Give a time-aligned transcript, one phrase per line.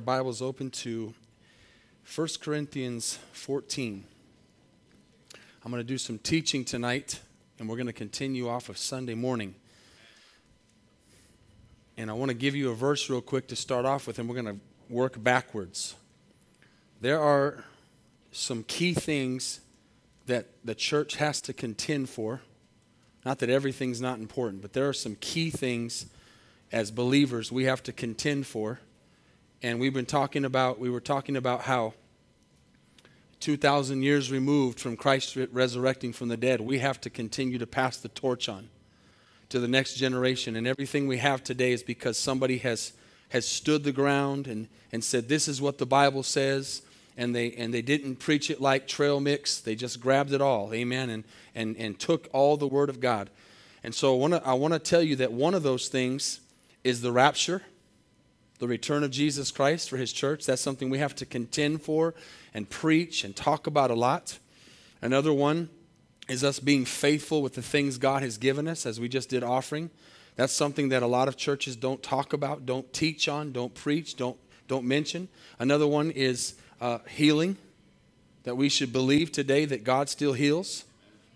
[0.00, 1.12] Bibles open to
[2.14, 4.04] 1 Corinthians 14.
[5.62, 7.20] I'm going to do some teaching tonight,
[7.58, 9.54] and we're going to continue off of Sunday morning.
[11.98, 14.26] And I want to give you a verse real quick to start off with, and
[14.26, 15.94] we're going to work backwards.
[17.02, 17.64] There are
[18.32, 19.60] some key things
[20.26, 22.40] that the church has to contend for.
[23.26, 26.06] Not that everything's not important, but there are some key things
[26.72, 28.80] as believers we have to contend for
[29.62, 31.94] and we've been talking about we were talking about how
[33.40, 37.96] 2000 years removed from Christ resurrecting from the dead we have to continue to pass
[37.98, 38.68] the torch on
[39.48, 40.56] to the next generation.
[40.56, 42.92] And everything we have today is because somebody has
[43.30, 46.82] has stood the ground and and said this is what the bible says.
[47.16, 49.60] And they and they didn't preach it like trail mix.
[49.60, 53.30] They just grabbed it all amen and and and took all the word of god.
[53.82, 56.40] And so i want to i want to tell you that one of those things
[56.82, 57.62] is the rapture
[58.60, 60.46] the return of Jesus Christ for his church.
[60.46, 62.14] That's something we have to contend for
[62.54, 64.38] and preach and talk about a lot.
[65.02, 65.70] Another one
[66.28, 69.42] is us being faithful with the things God has given us, as we just did
[69.42, 69.90] offering.
[70.36, 74.14] That's something that a lot of churches don't talk about, don't teach on, don't preach,
[74.14, 74.36] don't,
[74.68, 75.28] don't mention.
[75.58, 77.56] Another one is uh, healing,
[78.44, 80.84] that we should believe today that God still heals.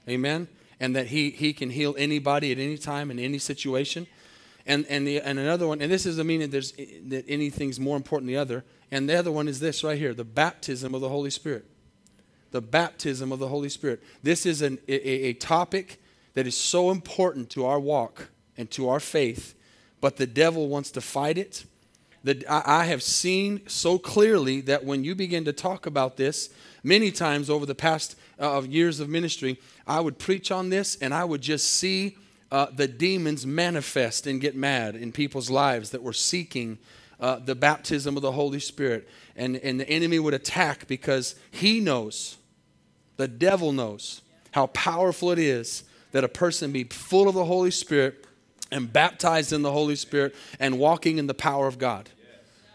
[0.09, 0.47] Amen.
[0.79, 4.07] And that he, he can heal anybody at any time in any situation.
[4.67, 7.97] And, and, the, and another one, and this doesn't mean that, there's, that anything's more
[7.97, 8.65] important than the other.
[8.91, 11.67] And the other one is this right here the baptism of the Holy Spirit.
[12.51, 14.03] The baptism of the Holy Spirit.
[14.23, 16.01] This is an, a, a topic
[16.35, 19.55] that is so important to our walk and to our faith,
[20.01, 21.65] but the devil wants to fight it.
[22.23, 26.51] The, I, I have seen so clearly that when you begin to talk about this,
[26.83, 31.13] many times over the past uh, years of ministry, I would preach on this and
[31.13, 32.17] I would just see
[32.55, 36.79] uh, the demons manifest and get mad in people's lives that were seeking
[37.19, 39.09] uh, the baptism of the Holy Spirit.
[39.35, 42.37] And, and the enemy would attack because he knows,
[43.17, 45.83] the devil knows, how powerful it is
[46.13, 48.25] that a person be full of the Holy Spirit
[48.71, 52.09] and baptized in the Holy Spirit and walking in the power of God.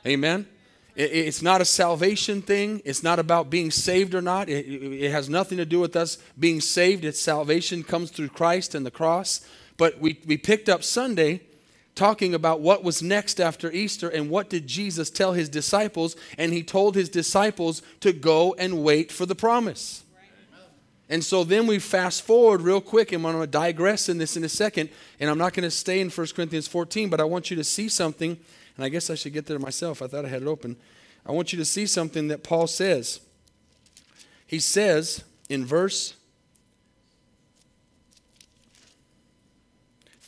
[0.05, 0.45] Amen?
[0.93, 2.81] It's not a salvation thing.
[2.83, 4.49] It's not about being saved or not.
[4.49, 7.05] It, has nothing to do with us being saved.
[7.05, 9.39] It's salvation comes through Christ and the cross.
[9.79, 11.39] But we, we picked up Sunday
[11.95, 16.17] talking about what was next after Easter and what did Jesus tell his disciples.
[16.37, 20.03] And he told his disciples to go and wait for the promise.
[21.07, 24.35] And so then we fast forward real quick, and I'm going to digress in this
[24.37, 24.89] in a second.
[25.19, 27.63] And I'm not going to stay in 1 Corinthians 14, but I want you to
[27.63, 28.37] see something.
[28.75, 30.01] And I guess I should get there myself.
[30.01, 30.75] I thought I had it open.
[31.25, 33.21] I want you to see something that Paul says.
[34.45, 36.15] He says in verse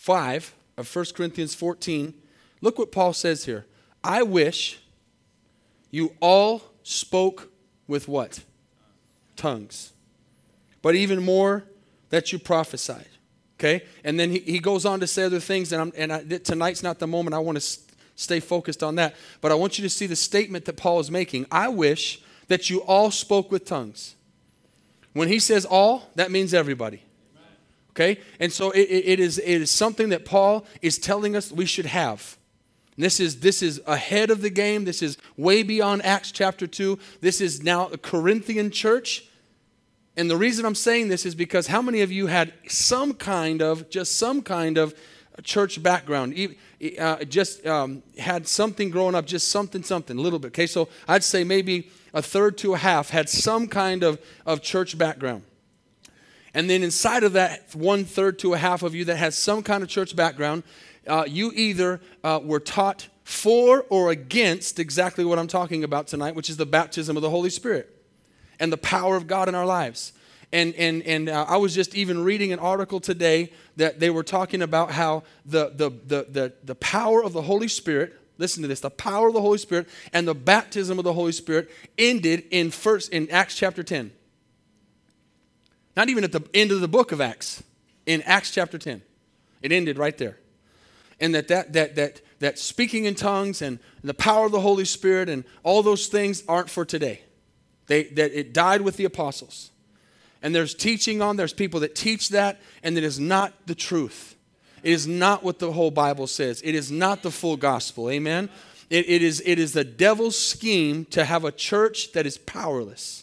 [0.02, 2.16] 5 of 1 Corinthians 14,
[2.60, 3.68] look what Paul says here.
[4.04, 4.80] I wish
[5.92, 7.52] you all spoke
[7.86, 8.44] with what?
[9.36, 9.94] Tongues.
[10.82, 11.66] But even more,
[12.10, 13.10] that you prophesied.
[13.60, 13.86] Okay?
[14.04, 16.82] And then he, he goes on to say other things, and, I'm, and I, tonight's
[16.82, 19.16] not the moment I want to st- stay focused on that.
[19.40, 21.46] But I want you to see the statement that Paul is making.
[21.52, 24.16] I wish that you all spoke with tongues.
[25.14, 27.04] When he says all, that means everybody.
[27.92, 28.20] Okay?
[28.40, 31.86] And so it, it, is, it is something that Paul is telling us we should
[31.86, 32.38] have.
[32.96, 34.86] And this is, this is ahead of the game.
[34.86, 36.98] This is way beyond Acts chapter 2.
[37.20, 39.26] This is now a Corinthian church.
[40.18, 43.62] And the reason I'm saying this is because how many of you had some kind
[43.62, 44.94] of, just some kind of
[45.44, 46.36] church background?
[47.00, 50.48] Uh, just um, had something growing up, just something, something, a little bit.
[50.50, 54.62] Okay, so I'd say maybe a third to a half had some kind of, of
[54.62, 55.44] church background.
[56.54, 59.64] And then inside of that, one third to a half of you that has some
[59.64, 60.64] kind of church background,
[61.08, 66.36] uh, you either uh, were taught for or against exactly what I'm talking about tonight,
[66.36, 67.96] which is the baptism of the Holy Spirit
[68.60, 70.14] and the power of God in our lives.
[70.54, 74.24] And, and, and uh, I was just even reading an article today that they were
[74.24, 78.68] talking about how the, the, the, the, the power of the Holy Spirit, listen to
[78.68, 82.44] this, the power of the Holy Spirit and the baptism of the Holy Spirit ended
[82.52, 84.12] in first in Acts chapter 10.
[85.96, 87.64] Not even at the end of the book of Acts,
[88.06, 89.02] in Acts chapter 10.
[89.62, 90.38] It ended right there.
[91.20, 94.86] And that, that, that, that, that speaking in tongues and the power of the Holy
[94.86, 97.22] Spirit and all those things aren't for today.
[97.88, 99.70] They, that it died with the apostles.
[100.42, 104.36] And there's teaching on, there's people that teach that, and it is not the truth.
[104.82, 106.62] It is not what the whole Bible says.
[106.64, 108.10] It is not the full gospel.
[108.10, 108.50] Amen?
[108.90, 113.21] It, it, is, it is the devil's scheme to have a church that is powerless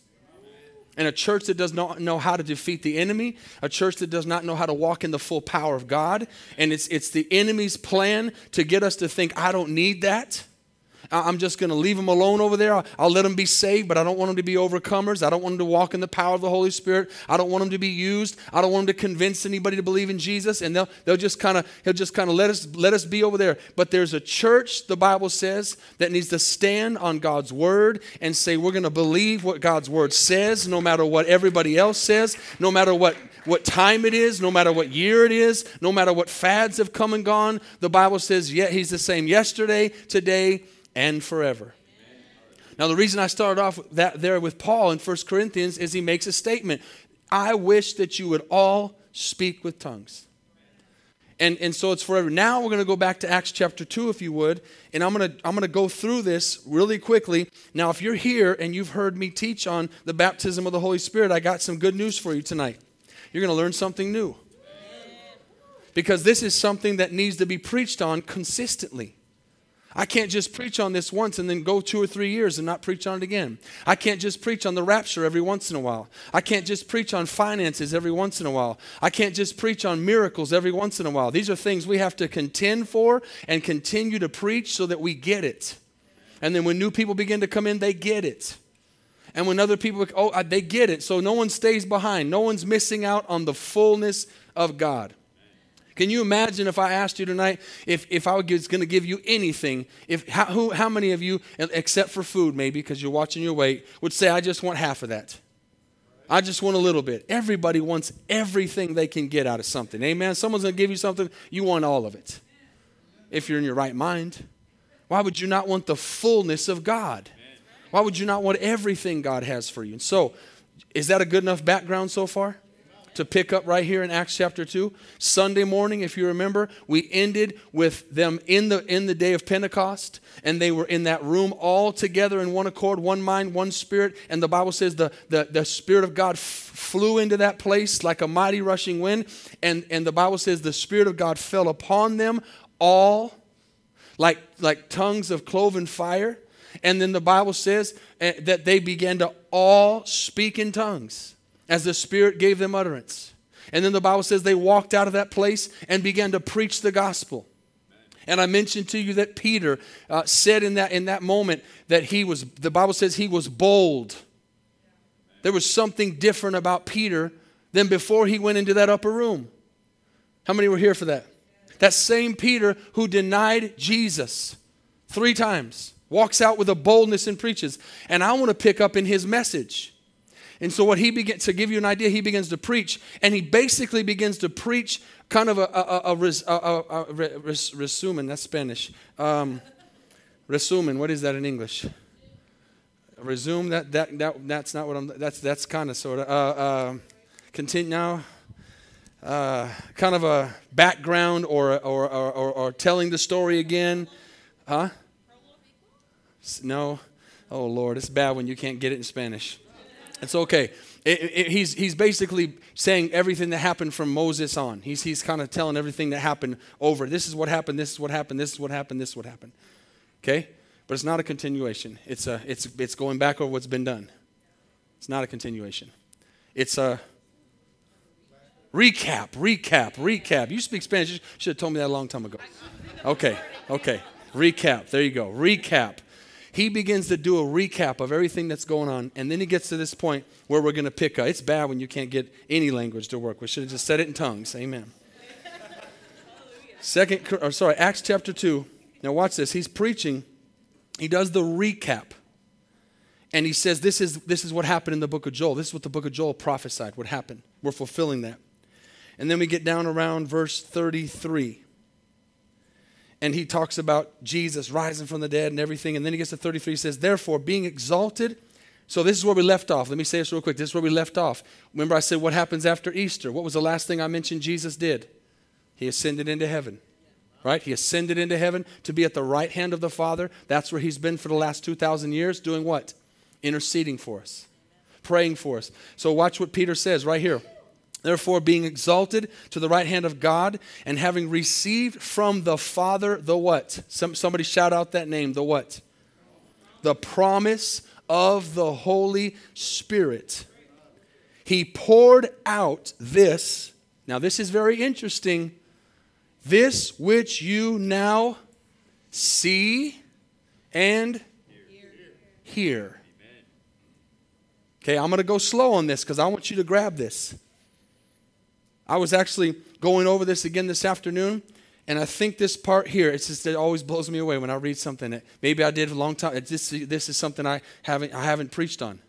[0.98, 4.10] and a church that does not know how to defeat the enemy, a church that
[4.10, 6.26] does not know how to walk in the full power of God.
[6.58, 10.44] And it's, it's the enemy's plan to get us to think, I don't need that.
[11.10, 12.82] I'm just going to leave them alone over there.
[12.98, 15.26] I'll, let them be saved, but I don't want them to be overcomers.
[15.26, 17.10] I don't want them to walk in the power of the Holy Spirit.
[17.28, 18.38] I don't want them to be used.
[18.52, 20.60] I don't want them to convince anybody to believe in Jesus.
[20.60, 23.24] And they'll, they'll just kind of, he'll just kind of let us, let us be
[23.24, 23.56] over there.
[23.74, 28.36] But there's a church, the Bible says, that needs to stand on God's word and
[28.36, 32.36] say, we're going to believe what God's word says, no matter what everybody else says,
[32.60, 33.16] no matter what
[33.48, 36.92] what time it is, no matter what year it is, no matter what fads have
[36.92, 40.62] come and gone, the Bible says, yeah, he's the same yesterday, today,
[40.94, 41.74] and forever.
[42.78, 46.00] Now, the reason I started off that there with Paul in 1 Corinthians is he
[46.00, 46.80] makes a statement.
[47.30, 50.28] I wish that you would all speak with tongues.
[51.40, 52.30] And, and so it's forever.
[52.30, 54.60] Now we're going to go back to Acts chapter 2, if you would.
[54.92, 57.48] And I'm going to I'm going to go through this really quickly.
[57.74, 60.98] Now, if you're here and you've heard me teach on the baptism of the Holy
[60.98, 62.78] Spirit, I got some good news for you tonight.
[63.32, 64.36] You're going to learn something new.
[65.94, 69.17] Because this is something that needs to be preached on consistently.
[69.98, 72.64] I can't just preach on this once and then go two or three years and
[72.64, 73.58] not preach on it again.
[73.84, 76.08] I can't just preach on the rapture every once in a while.
[76.32, 78.78] I can't just preach on finances every once in a while.
[79.02, 81.32] I can't just preach on miracles every once in a while.
[81.32, 85.14] These are things we have to contend for and continue to preach so that we
[85.14, 85.76] get it.
[86.40, 88.56] And then when new people begin to come in, they get it.
[89.34, 91.02] And when other people, oh, they get it.
[91.02, 92.30] So no one stays behind.
[92.30, 95.14] No one's missing out on the fullness of God.
[95.98, 99.04] Can you imagine if I asked you tonight if, if I was going to give
[99.04, 103.10] you anything, if how, who, how many of you, except for food maybe because you're
[103.10, 105.40] watching your weight, would say, I just want half of that?
[106.30, 107.26] I just want a little bit.
[107.28, 110.00] Everybody wants everything they can get out of something.
[110.04, 110.36] Amen.
[110.36, 112.38] Someone's going to give you something, you want all of it.
[113.32, 114.46] If you're in your right mind.
[115.08, 117.28] Why would you not want the fullness of God?
[117.90, 119.94] Why would you not want everything God has for you?
[119.94, 120.34] And so,
[120.94, 122.58] is that a good enough background so far?
[123.18, 124.92] To pick up right here in Acts chapter 2.
[125.18, 129.44] Sunday morning, if you remember, we ended with them in the in the day of
[129.44, 133.72] Pentecost, and they were in that room all together in one accord, one mind, one
[133.72, 134.16] spirit.
[134.30, 138.04] And the Bible says the, the, the Spirit of God f- flew into that place
[138.04, 139.26] like a mighty rushing wind.
[139.64, 142.40] And, and the Bible says the Spirit of God fell upon them
[142.78, 143.34] all
[144.16, 146.38] like, like tongues of cloven fire.
[146.84, 151.34] And then the Bible says eh, that they began to all speak in tongues
[151.68, 153.34] as the Spirit gave them utterance.
[153.72, 156.80] And then the Bible says they walked out of that place and began to preach
[156.80, 157.46] the gospel.
[158.26, 159.78] And I mentioned to you that Peter
[160.10, 163.48] uh, said in that, in that moment that he was, the Bible says he was
[163.48, 164.16] bold.
[165.42, 167.32] There was something different about Peter
[167.72, 169.48] than before he went into that upper room.
[170.44, 171.26] How many were here for that?
[171.78, 174.56] That same Peter who denied Jesus
[175.06, 177.78] three times walks out with a boldness and preaches.
[178.08, 179.94] And I want to pick up in his message.
[180.60, 183.32] And so, what he begins to give you an idea, he begins to preach, and
[183.32, 187.38] he basically begins to preach kind of a, a, a, a, a, a
[187.74, 188.90] resumen, that's Spanish.
[189.18, 189.60] Um,
[190.48, 191.86] resumen, what is that in English?
[193.18, 196.60] Resume, that, that, that, that's not what I'm, that's, that's kind of sort of, uh,
[196.60, 196.94] uh,
[197.52, 198.22] continue now.
[199.20, 204.06] Uh, kind of a background or, or, or, or, or telling the story again.
[204.68, 204.90] Huh?
[206.62, 207.00] No.
[207.50, 209.58] Oh, Lord, it's bad when you can't get it in Spanish.
[210.20, 210.72] It's okay.
[211.04, 214.80] It, it, he's, he's basically saying everything that happened from Moses on.
[214.82, 217.06] He's, he's kind of telling everything that happened over.
[217.06, 219.26] This is what happened, this is what happened, this is what happened, this is what
[219.26, 219.52] happened.
[220.22, 220.48] Okay?
[220.86, 221.98] But it's not a continuation.
[222.06, 224.10] It's, a, it's, it's going back over what's been done.
[224.96, 225.90] It's not a continuation.
[226.54, 227.00] It's a
[228.74, 230.50] recap, recap, recap.
[230.50, 231.12] You speak Spanish.
[231.12, 232.38] You should have told me that a long time ago.
[233.04, 233.38] Okay,
[233.70, 234.02] okay.
[234.34, 234.90] Recap.
[234.90, 235.30] There you go.
[235.30, 235.98] Recap
[236.58, 239.12] he begins to do a recap of everything that's going on.
[239.14, 241.28] And then he gets to this point where we're going to pick up.
[241.28, 243.40] It's bad when you can't get any language to work.
[243.40, 244.56] We should have just said it in tongues.
[244.56, 244.90] Amen.
[246.80, 248.66] Second, or sorry, Acts chapter 2.
[249.04, 249.52] Now watch this.
[249.52, 250.24] He's preaching.
[250.98, 252.06] He does the recap.
[253.32, 255.54] And he says, this is, this is what happened in the book of Joel.
[255.54, 257.44] This is what the book of Joel prophesied would happen.
[257.62, 258.40] We're fulfilling that.
[259.16, 261.62] And then we get down around verse 33
[263.20, 265.96] and he talks about Jesus rising from the dead and everything.
[265.96, 268.36] And then he gets to 33, he says, Therefore, being exalted.
[268.86, 269.88] So this is where we left off.
[269.88, 270.56] Let me say this real quick.
[270.56, 271.42] This is where we left off.
[271.74, 273.32] Remember, I said, What happens after Easter?
[273.32, 275.08] What was the last thing I mentioned Jesus did?
[275.74, 276.78] He ascended into heaven.
[277.44, 277.62] Right?
[277.62, 280.30] He ascended into heaven to be at the right hand of the Father.
[280.48, 282.94] That's where he's been for the last 2,000 years, doing what?
[283.42, 284.48] Interceding for us,
[285.04, 285.70] praying for us.
[285.96, 287.40] So watch what Peter says right here.
[288.02, 293.16] Therefore, being exalted to the right hand of God and having received from the Father
[293.16, 293.82] the what?
[293.88, 295.80] Some, somebody shout out that name, the what?
[296.82, 300.46] The promise of the Holy Spirit.
[301.44, 303.72] He poured out this.
[304.06, 305.52] Now, this is very interesting.
[306.44, 308.38] This which you now
[309.10, 310.02] see
[310.72, 311.20] and
[312.44, 313.00] hear.
[314.82, 317.34] Okay, I'm going to go slow on this because I want you to grab this.
[318.88, 321.42] I was actually going over this again this afternoon,
[321.86, 324.54] and I think this part here, it's just, it always blows me away when I
[324.54, 326.34] read something that maybe I did a long time.
[326.34, 329.00] This, this is something I haven't, I haven't preached on,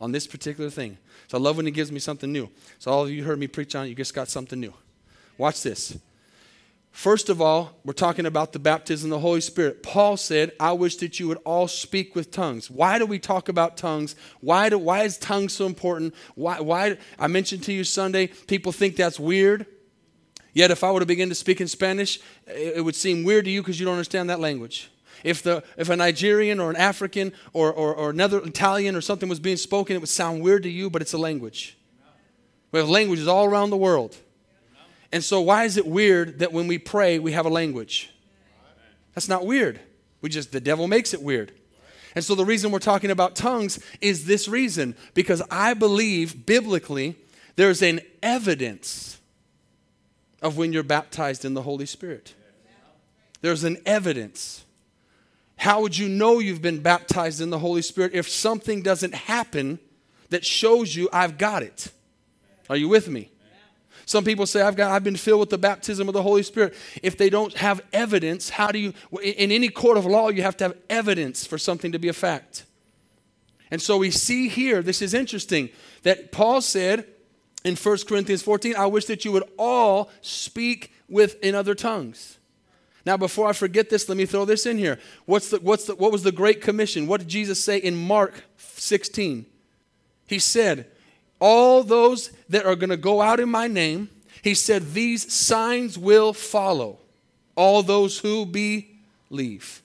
[0.00, 0.98] on this particular thing.
[1.28, 2.48] So I love when he gives me something new.
[2.78, 4.72] So all of you heard me preach on it, you just got something new.
[5.36, 5.96] Watch this.
[6.98, 9.84] First of all, we're talking about the baptism of the Holy Spirit.
[9.84, 12.68] Paul said, I wish that you would all speak with tongues.
[12.72, 14.16] Why do we talk about tongues?
[14.40, 16.12] Why, do, why is tongues so important?
[16.34, 16.98] Why, why?
[17.16, 19.64] I mentioned to you Sunday, people think that's weird.
[20.52, 23.50] Yet, if I were to begin to speak in Spanish, it would seem weird to
[23.52, 24.90] you because you don't understand that language.
[25.22, 29.28] If, the, if a Nigerian or an African or, or, or another Italian or something
[29.28, 31.78] was being spoken, it would sound weird to you, but it's a language.
[32.72, 34.16] We have languages all around the world.
[35.10, 38.10] And so, why is it weird that when we pray, we have a language?
[39.14, 39.80] That's not weird.
[40.20, 41.52] We just, the devil makes it weird.
[42.14, 47.16] And so, the reason we're talking about tongues is this reason because I believe biblically
[47.56, 49.18] there's an evidence
[50.42, 52.34] of when you're baptized in the Holy Spirit.
[53.40, 54.64] There's an evidence.
[55.56, 59.78] How would you know you've been baptized in the Holy Spirit if something doesn't happen
[60.30, 61.90] that shows you I've got it?
[62.68, 63.30] Are you with me?
[64.08, 66.74] Some people say, I've, got, I've been filled with the baptism of the Holy Spirit.
[67.02, 70.56] If they don't have evidence, how do you, in any court of law, you have
[70.56, 72.64] to have evidence for something to be a fact.
[73.70, 75.68] And so we see here, this is interesting,
[76.04, 77.04] that Paul said
[77.64, 82.38] in 1 Corinthians 14, I wish that you would all speak with in other tongues.
[83.04, 84.98] Now, before I forget this, let me throw this in here.
[85.26, 87.08] What's the, what's the, what was the Great Commission?
[87.08, 89.44] What did Jesus say in Mark 16?
[90.26, 90.90] He said,
[91.40, 94.08] all those that are going to go out in my name,
[94.42, 96.98] he said, these signs will follow
[97.54, 99.82] all those who believe.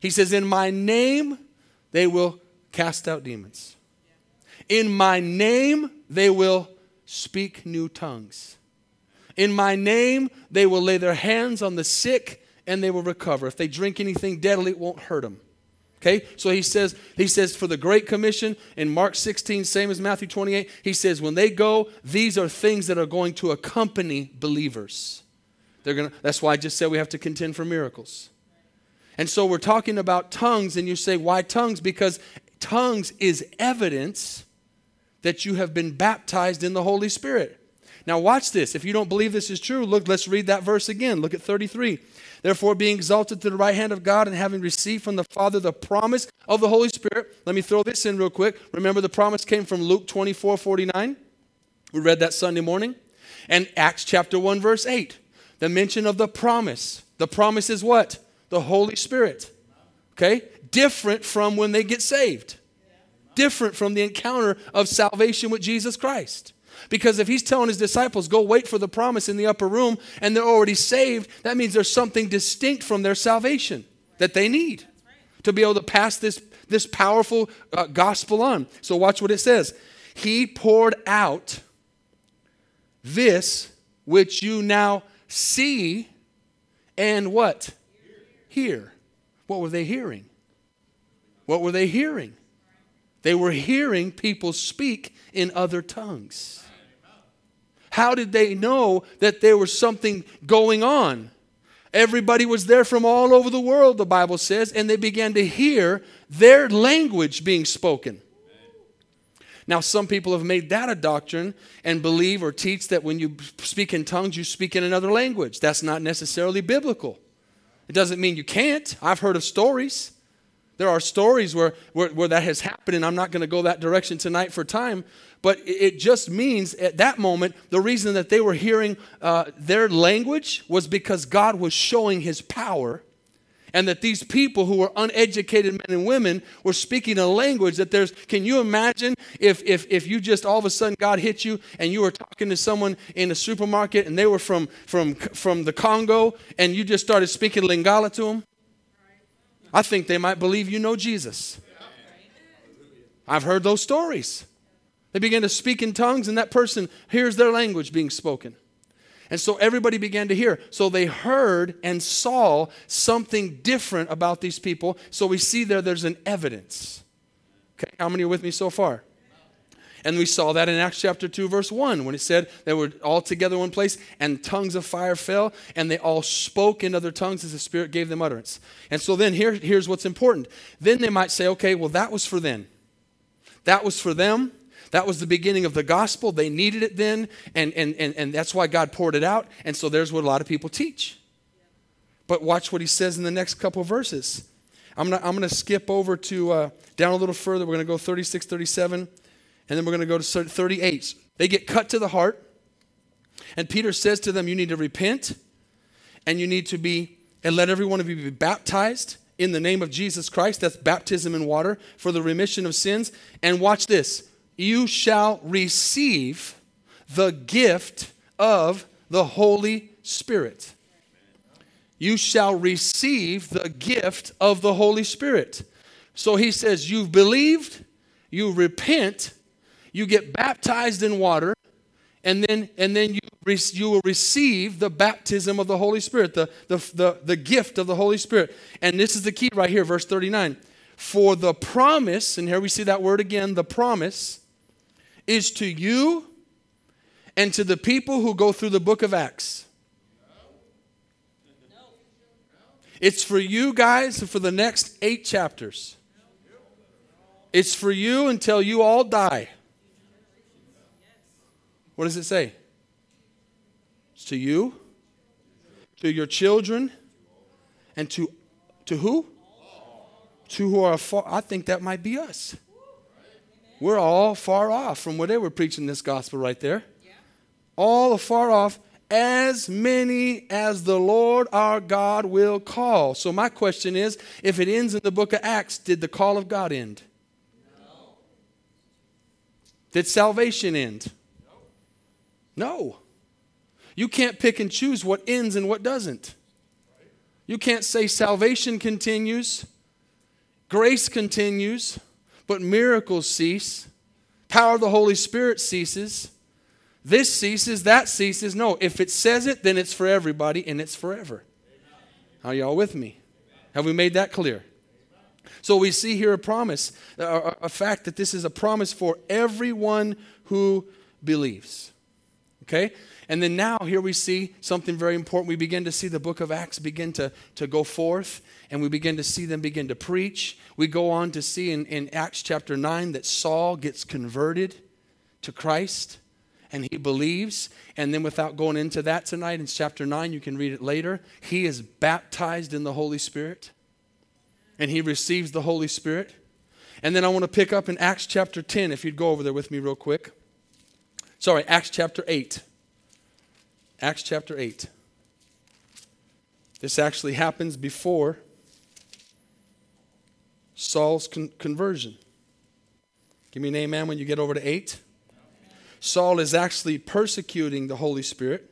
[0.00, 1.38] He says, in my name,
[1.92, 2.40] they will
[2.72, 3.76] cast out demons.
[4.68, 6.68] In my name, they will
[7.06, 8.56] speak new tongues.
[9.36, 13.46] In my name, they will lay their hands on the sick and they will recover.
[13.46, 15.40] If they drink anything deadly, it won't hurt them.
[16.00, 20.00] Okay, so he says, he says for the Great Commission in Mark 16, same as
[20.00, 24.30] Matthew 28, he says, when they go, these are things that are going to accompany
[24.38, 25.24] believers.
[25.82, 28.30] They're gonna, that's why I just said we have to contend for miracles.
[29.16, 31.80] And so we're talking about tongues, and you say, why tongues?
[31.80, 32.20] Because
[32.60, 34.44] tongues is evidence
[35.22, 37.58] that you have been baptized in the Holy Spirit.
[38.06, 38.76] Now, watch this.
[38.76, 41.20] If you don't believe this is true, look, let's read that verse again.
[41.20, 41.98] Look at 33.
[42.42, 45.60] Therefore, being exalted to the right hand of God and having received from the Father
[45.60, 47.36] the promise of the Holy Spirit.
[47.44, 48.58] Let me throw this in real quick.
[48.72, 51.16] Remember, the promise came from Luke 24 49.
[51.92, 52.94] We read that Sunday morning.
[53.48, 55.18] And Acts chapter 1, verse 8.
[55.58, 57.02] The mention of the promise.
[57.18, 58.18] The promise is what?
[58.50, 59.50] The Holy Spirit.
[60.12, 60.42] Okay?
[60.70, 62.58] Different from when they get saved.
[63.34, 66.52] Different from the encounter of salvation with Jesus Christ.
[66.88, 69.98] Because if he's telling his disciples, go wait for the promise in the upper room,
[70.20, 73.84] and they're already saved, that means there's something distinct from their salvation
[74.18, 74.84] that they need
[75.42, 78.66] to be able to pass this, this powerful uh, gospel on.
[78.80, 79.74] So watch what it says.
[80.14, 81.60] He poured out
[83.02, 83.72] this
[84.04, 86.08] which you now see
[86.96, 87.70] and what?
[88.48, 88.92] Hear.
[89.46, 90.26] What were they hearing?
[91.46, 92.34] What were they hearing?
[93.22, 96.64] They were hearing people speak in other tongues.
[97.98, 101.32] How did they know that there was something going on?
[101.92, 105.44] Everybody was there from all over the world, the Bible says, and they began to
[105.44, 108.22] hear their language being spoken.
[109.66, 113.36] Now, some people have made that a doctrine and believe or teach that when you
[113.58, 115.58] speak in tongues, you speak in another language.
[115.58, 117.18] That's not necessarily biblical.
[117.88, 118.94] It doesn't mean you can't.
[119.02, 120.12] I've heard of stories.
[120.76, 123.62] There are stories where, where, where that has happened, and I'm not going to go
[123.62, 125.04] that direction tonight for time.
[125.40, 129.88] But it just means at that moment, the reason that they were hearing uh, their
[129.88, 133.02] language was because God was showing his power.
[133.74, 137.90] And that these people who were uneducated men and women were speaking a language that
[137.90, 141.44] there's, can you imagine if, if, if you just all of a sudden God hit
[141.44, 145.14] you and you were talking to someone in a supermarket and they were from, from,
[145.14, 148.44] from the Congo and you just started speaking Lingala to them?
[149.72, 151.60] I think they might believe you know Jesus.
[153.28, 154.46] I've heard those stories.
[155.12, 158.56] They began to speak in tongues, and that person hears their language being spoken.
[159.30, 160.58] And so everybody began to hear.
[160.70, 164.96] So they heard and saw something different about these people.
[165.10, 167.04] So we see there, there's an evidence.
[167.78, 169.04] Okay, how many are with me so far?
[170.04, 172.92] And we saw that in Acts chapter 2, verse 1, when it said they were
[173.02, 176.94] all together in one place and tongues of fire fell and they all spoke in
[176.94, 178.60] other tongues as the Spirit gave them utterance.
[178.90, 180.48] And so then here, here's what's important.
[180.80, 182.68] Then they might say, okay, well, that was for then.
[183.64, 184.52] That was for them.
[184.90, 186.32] That was the beginning of the gospel.
[186.32, 189.46] They needed it then, and, and, and, and that's why God poured it out.
[189.64, 191.20] And so there's what a lot of people teach.
[192.26, 194.48] But watch what he says in the next couple verses.
[194.96, 197.64] I'm going to I'm gonna skip over to uh, down a little further.
[197.64, 199.08] We're going to go 36, 37, and
[199.68, 201.14] then we're going to go to 38.
[201.36, 202.44] They get cut to the heart.
[203.56, 205.36] And Peter says to them, You need to repent,
[206.26, 209.60] and you need to be, and let every one of you be baptized in the
[209.60, 210.60] name of Jesus Christ.
[210.60, 213.12] That's baptism in water for the remission of sins.
[213.42, 214.27] And watch this
[214.58, 216.60] you shall receive
[217.14, 220.74] the gift of the Holy Spirit.
[221.96, 225.62] You shall receive the gift of the Holy Spirit.
[226.14, 227.84] So he says, You've believed,
[228.30, 229.32] you repent,
[229.92, 231.54] you get baptized in water,
[232.24, 233.20] and then, and then you,
[233.72, 237.86] you will receive the baptism of the Holy Spirit, the, the, the, the gift of
[237.86, 238.54] the Holy Spirit.
[238.82, 240.56] And this is the key right here, verse 39.
[240.96, 244.40] For the promise, and here we see that word again, the promise
[245.28, 246.24] is to you
[247.36, 249.66] and to the people who go through the book of Acts.
[253.00, 255.96] It's for you guys for the next eight chapters.
[257.52, 259.48] It's for you until you all die.
[261.94, 262.54] What does it say?
[264.14, 264.74] It's to you,
[266.00, 266.90] to your children,
[267.96, 268.32] and to
[268.86, 269.26] to who?
[270.48, 271.24] To who are far.
[271.26, 272.56] I think that might be us.
[273.80, 276.84] We're all far off from where they were preaching this gospel right there.
[277.02, 277.12] Yeah.
[277.76, 278.78] All far off,
[279.10, 283.14] as many as the Lord our God will call.
[283.14, 286.36] So, my question is if it ends in the book of Acts, did the call
[286.36, 287.02] of God end?
[287.78, 288.16] No.
[289.92, 291.12] Did salvation end?
[292.56, 292.66] No.
[292.66, 292.98] no.
[293.94, 296.34] You can't pick and choose what ends and what doesn't.
[297.46, 299.64] You can't say salvation continues,
[300.68, 301.98] grace continues,
[302.48, 303.86] but miracles cease.
[304.48, 306.32] Power of the Holy Spirit ceases.
[307.04, 308.56] This ceases, that ceases.
[308.56, 311.44] No, if it says it, then it's for everybody and it's forever.
[312.42, 313.20] Are y'all with me?
[313.74, 314.64] Have we made that clear?
[315.62, 320.16] So we see here a promise, a, fact that this is a promise for everyone
[320.44, 320.86] who
[321.22, 321.92] believes.
[322.64, 322.92] Okay?
[323.28, 325.48] And then now, here we see something very important.
[325.48, 328.88] We begin to see the book of Acts begin to, to go forth, and we
[328.88, 330.58] begin to see them begin to preach.
[330.76, 334.76] We go on to see in, in Acts chapter 9 that Saul gets converted
[335.42, 336.18] to Christ
[336.70, 337.70] and he believes.
[337.96, 341.20] And then, without going into that tonight, in chapter 9, you can read it later.
[341.40, 343.70] He is baptized in the Holy Spirit
[344.78, 346.34] and he receives the Holy Spirit.
[347.02, 349.42] And then I want to pick up in Acts chapter 10, if you'd go over
[349.42, 350.32] there with me real quick.
[351.38, 352.60] Sorry, Acts chapter 8.
[354.00, 354.86] Acts chapter 8.
[356.80, 358.38] This actually happens before
[360.80, 362.16] Saul's con- conversion.
[363.50, 365.00] Give me an amen when you get over to 8.
[365.98, 368.70] Saul is actually persecuting the Holy Spirit.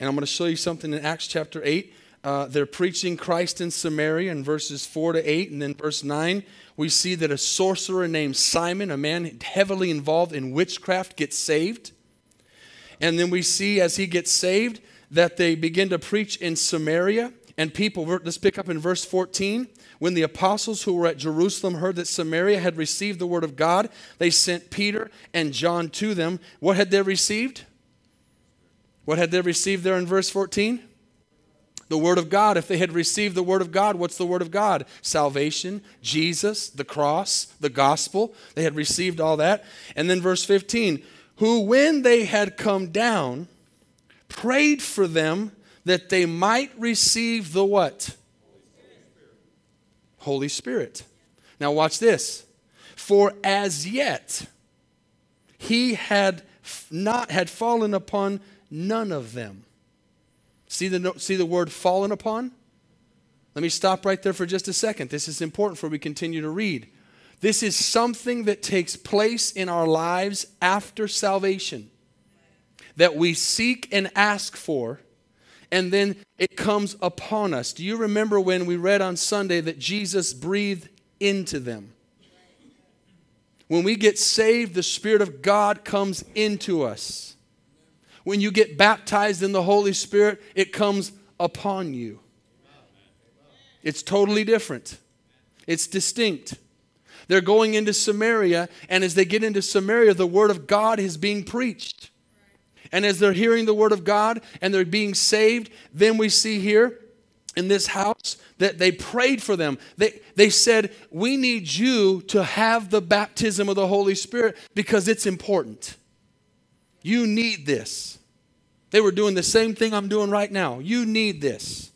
[0.00, 1.94] And I'm going to show you something in Acts chapter 8.
[2.24, 5.52] Uh, they're preaching Christ in Samaria in verses 4 to 8.
[5.52, 6.42] And then verse 9,
[6.76, 11.92] we see that a sorcerer named Simon, a man heavily involved in witchcraft, gets saved.
[13.00, 14.80] And then we see as he gets saved
[15.12, 17.34] that they begin to preach in Samaria.
[17.60, 19.68] And people, let's pick up in verse 14.
[19.98, 23.54] When the apostles who were at Jerusalem heard that Samaria had received the word of
[23.54, 26.40] God, they sent Peter and John to them.
[26.60, 27.66] What had they received?
[29.04, 30.80] What had they received there in verse 14?
[31.88, 32.56] The Word of God.
[32.56, 34.86] If they had received the Word of God, what's the Word of God?
[35.02, 38.32] Salvation, Jesus, the cross, the gospel.
[38.54, 39.66] They had received all that.
[39.94, 41.02] And then verse 15
[41.36, 43.48] who, when they had come down,
[44.28, 45.52] prayed for them
[45.84, 48.16] that they might receive the what?
[50.18, 51.04] Holy Spirit.
[51.58, 52.44] Now, watch this.
[52.96, 54.46] For as yet
[55.58, 56.42] he had
[56.90, 58.40] not had fallen upon
[58.70, 59.64] none of them.
[60.68, 62.52] See the, see the word fallen upon?
[63.54, 65.10] Let me stop right there for just a second.
[65.10, 66.88] This is important for we continue to read.
[67.40, 71.90] This is something that takes place in our lives after salvation
[72.96, 75.00] that we seek and ask for,
[75.72, 77.72] and then it comes upon us.
[77.72, 80.88] Do you remember when we read on Sunday that Jesus breathed
[81.20, 81.92] into them?
[83.68, 87.36] When we get saved, the Spirit of God comes into us.
[88.24, 92.20] When you get baptized in the Holy Spirit, it comes upon you.
[93.82, 94.98] It's totally different,
[95.66, 96.54] it's distinct.
[97.28, 101.16] They're going into Samaria, and as they get into Samaria, the word of God is
[101.16, 102.10] being preached.
[102.92, 106.58] And as they're hearing the word of God and they're being saved, then we see
[106.58, 106.98] here
[107.56, 109.78] in this house that they prayed for them.
[109.96, 115.08] They, they said, We need you to have the baptism of the Holy Spirit because
[115.08, 115.96] it's important.
[117.02, 118.18] You need this.
[118.90, 120.80] They were doing the same thing I'm doing right now.
[120.80, 121.92] You need this.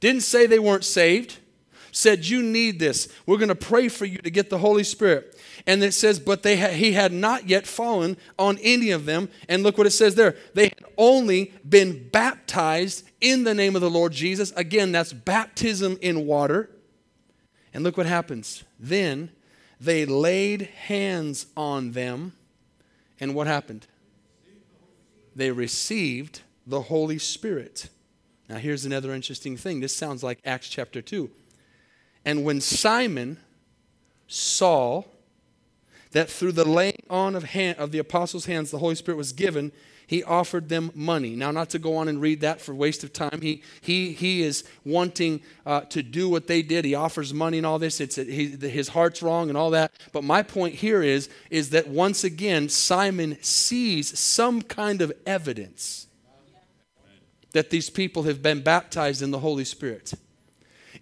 [0.00, 1.38] Didn't say they weren't saved,
[1.92, 3.08] said, You need this.
[3.26, 5.37] We're going to pray for you to get the Holy Spirit.
[5.68, 9.28] And it says, But they ha- he had not yet fallen on any of them.
[9.50, 10.34] And look what it says there.
[10.54, 14.50] They had only been baptized in the name of the Lord Jesus.
[14.52, 16.70] Again, that's baptism in water.
[17.74, 18.64] And look what happens.
[18.80, 19.30] Then
[19.78, 22.32] they laid hands on them.
[23.20, 23.86] And what happened?
[25.36, 27.90] They received the Holy Spirit.
[28.48, 29.80] Now, here's another interesting thing.
[29.80, 31.30] This sounds like Acts chapter 2.
[32.24, 33.36] And when Simon
[34.26, 35.04] saw
[36.12, 39.32] that through the laying on of, hand, of the apostles' hands the Holy Spirit was
[39.32, 39.72] given,
[40.08, 41.36] he offered them money.
[41.36, 43.40] Now, not to go on and read that for waste of time.
[43.42, 46.86] He, he, he is wanting uh, to do what they did.
[46.86, 48.00] He offers money and all this.
[48.00, 49.92] It's he, his heart's wrong and all that.
[50.12, 56.06] But my point here is, is that once again, Simon sees some kind of evidence
[57.52, 60.14] that these people have been baptized in the Holy Spirit.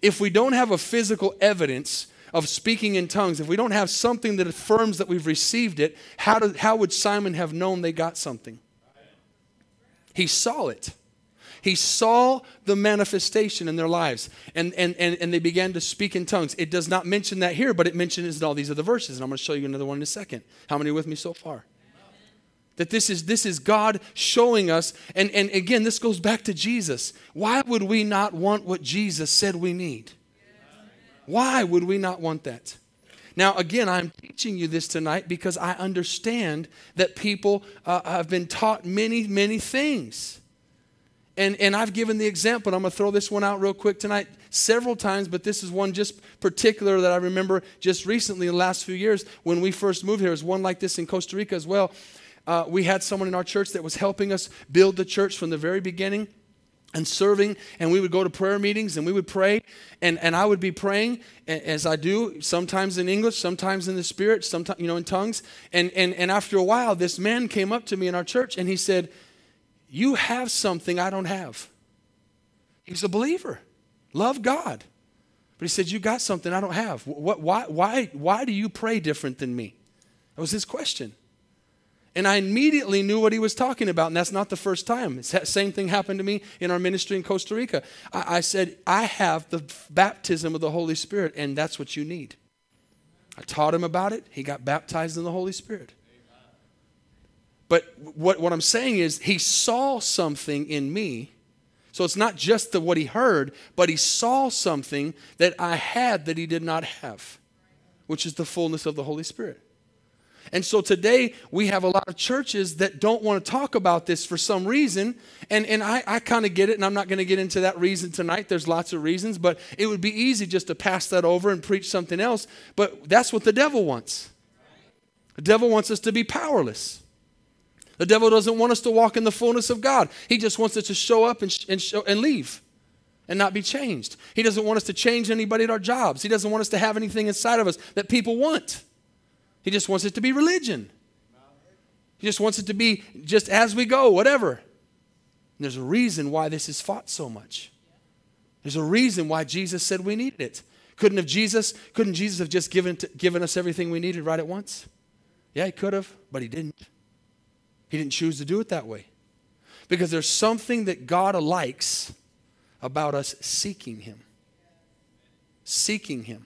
[0.01, 3.89] If we don't have a physical evidence of speaking in tongues, if we don't have
[3.89, 7.91] something that affirms that we've received it, how, do, how would Simon have known they
[7.91, 8.59] got something?
[10.13, 10.91] He saw it.
[11.63, 16.15] He saw the manifestation in their lives and, and, and, and they began to speak
[16.15, 16.55] in tongues.
[16.59, 19.17] It does not mention that here, but it mentions in all these other verses.
[19.17, 20.43] And I'm going to show you another one in a second.
[20.69, 21.65] How many are with me so far?
[22.75, 24.93] That this is, this is God showing us.
[25.15, 27.13] And, and again, this goes back to Jesus.
[27.33, 30.11] Why would we not want what Jesus said we need?
[31.27, 32.75] Why would we not want that?
[33.35, 38.47] Now, again, I'm teaching you this tonight because I understand that people uh, have been
[38.47, 40.41] taught many, many things.
[41.37, 43.99] And, and I've given the example, I'm going to throw this one out real quick
[43.99, 48.53] tonight several times, but this is one just particular that I remember just recently in
[48.53, 50.31] the last few years when we first moved here.
[50.31, 51.91] There's one like this in Costa Rica as well
[52.47, 55.49] uh, we had someone in our church that was helping us build the church from
[55.49, 56.27] the very beginning
[56.93, 59.61] and serving and we would go to prayer meetings and we would pray
[60.01, 64.03] and, and i would be praying as i do sometimes in english sometimes in the
[64.03, 65.43] spirit sometimes you know in tongues.
[65.73, 68.57] And, and, and after a while this man came up to me in our church
[68.57, 69.09] and he said
[69.89, 71.69] you have something i don't have.
[72.83, 73.59] He's a believer.
[74.13, 74.83] Love god.
[75.57, 77.05] But he said you got something i don't have.
[77.05, 79.75] What, why, why, why do you pray different than me?
[80.35, 81.13] That was his question
[82.17, 84.07] and I immediately knew what he was talking about.
[84.07, 85.17] And that's not the first time.
[85.17, 87.83] The same thing happened to me in our ministry in Costa Rica.
[88.11, 92.03] I, I said, I have the baptism of the Holy Spirit, and that's what you
[92.03, 92.35] need.
[93.37, 94.25] I taught him about it.
[94.31, 95.93] He got baptized in the Holy Spirit.
[97.69, 97.83] But
[98.15, 101.33] what, what I'm saying is, he saw something in me.
[101.91, 106.25] So it's not just the, what he heard, but he saw something that I had
[106.25, 107.37] that he did not have,
[108.07, 109.61] which is the fullness of the Holy Spirit.
[110.51, 114.05] And so today we have a lot of churches that don't want to talk about
[114.05, 115.15] this for some reason.
[115.49, 117.61] And, and I, I kind of get it, and I'm not going to get into
[117.61, 118.49] that reason tonight.
[118.49, 121.61] There's lots of reasons, but it would be easy just to pass that over and
[121.61, 122.47] preach something else.
[122.75, 124.29] But that's what the devil wants.
[125.35, 127.03] The devil wants us to be powerless.
[127.97, 130.09] The devil doesn't want us to walk in the fullness of God.
[130.29, 132.61] He just wants us to show up and, and, show, and leave
[133.27, 134.15] and not be changed.
[134.33, 136.21] He doesn't want us to change anybody at our jobs.
[136.21, 138.83] He doesn't want us to have anything inside of us that people want.
[139.67, 140.89] He just wants it to be religion.
[142.19, 144.51] He just wants it to be just as we go, whatever.
[144.51, 144.61] And
[145.59, 147.73] there's a reason why this is fought so much.
[148.63, 150.63] There's a reason why Jesus said we needed it.
[150.95, 154.39] Couldn't have Jesus, couldn't Jesus have just given, to, given us everything we needed right
[154.39, 154.87] at once?
[155.53, 156.87] Yeah, he could have, but he didn't.
[157.89, 159.07] He didn't choose to do it that way.
[159.89, 162.13] Because there's something that God likes
[162.81, 164.21] about us seeking him.
[165.65, 166.45] Seeking him.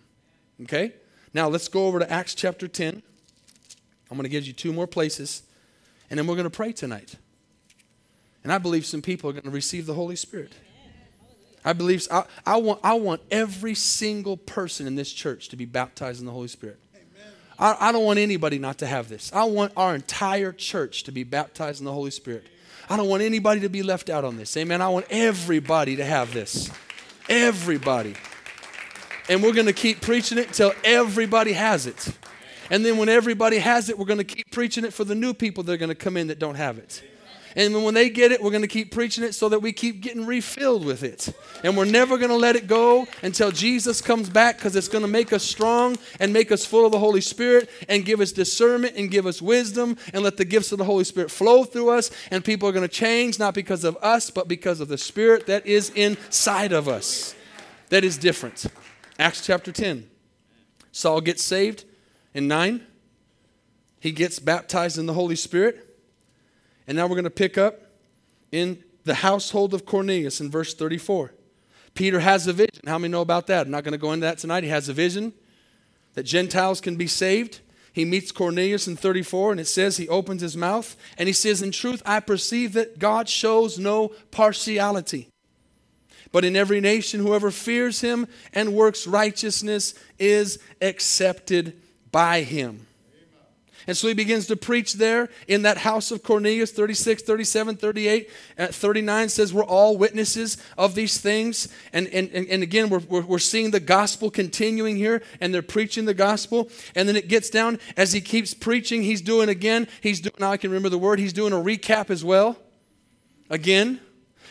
[0.63, 0.95] Okay?
[1.34, 3.03] Now let's go over to Acts chapter 10.
[4.12, 5.43] I'm going to give you two more places,
[6.10, 7.15] and then we're going to pray tonight.
[8.43, 10.52] And I believe some people are going to receive the Holy Spirit.
[11.63, 15.65] I believe I, I, want, I want every single person in this church to be
[15.65, 16.80] baptized in the Holy Spirit.
[17.58, 19.32] I, I don't want anybody not to have this.
[19.32, 22.47] I want our entire church to be baptized in the Holy Spirit.
[22.89, 24.58] I don't want anybody to be left out on this.
[24.58, 24.82] Amen.
[24.82, 26.69] I want everybody to have this.
[27.30, 28.15] Everybody.
[29.30, 32.12] And we're going to keep preaching it until everybody has it.
[32.71, 35.34] And then when everybody has it, we're going to keep preaching it for the new
[35.34, 37.03] people that are going to come in that don't have it.
[37.53, 39.99] And when they get it, we're going to keep preaching it so that we keep
[39.99, 41.36] getting refilled with it.
[41.65, 45.01] And we're never going to let it go until Jesus comes back because it's going
[45.01, 48.31] to make us strong and make us full of the Holy Spirit and give us
[48.31, 51.89] discernment and give us wisdom and let the gifts of the Holy Spirit flow through
[51.89, 52.10] us.
[52.31, 55.45] And people are going to change not because of us, but because of the Spirit
[55.47, 57.36] that is inside of us.
[57.89, 58.65] That is different.
[59.19, 60.10] Acts chapter 10.
[60.93, 61.84] Saul gets saved
[62.33, 62.85] in 9.
[63.99, 65.87] He gets baptized in the Holy Spirit.
[66.87, 67.81] And now we're going to pick up
[68.51, 71.33] in the household of Cornelius in verse 34.
[71.93, 72.81] Peter has a vision.
[72.85, 73.65] How many know about that?
[73.65, 74.63] I'm not going to go into that tonight.
[74.63, 75.33] He has a vision
[76.13, 77.59] that Gentiles can be saved.
[77.93, 81.61] He meets Cornelius in 34, and it says he opens his mouth and he says,
[81.61, 85.27] In truth, I perceive that God shows no partiality.
[86.31, 91.81] But in every nation, whoever fears him and works righteousness is accepted
[92.12, 92.88] by him.
[93.88, 98.30] And so he begins to preach there in that house of Cornelius, 36, 37, 38,
[98.58, 101.67] uh, 39 says we're all witnesses of these things.
[101.91, 106.13] And, and, and again, we're, we're, seeing the gospel continuing here, and they're preaching the
[106.13, 106.69] gospel.
[106.95, 110.52] And then it gets down, as he keeps preaching, he's doing again, he's doing, now
[110.52, 112.58] I can remember the word, he's doing a recap as well.
[113.50, 114.00] Again.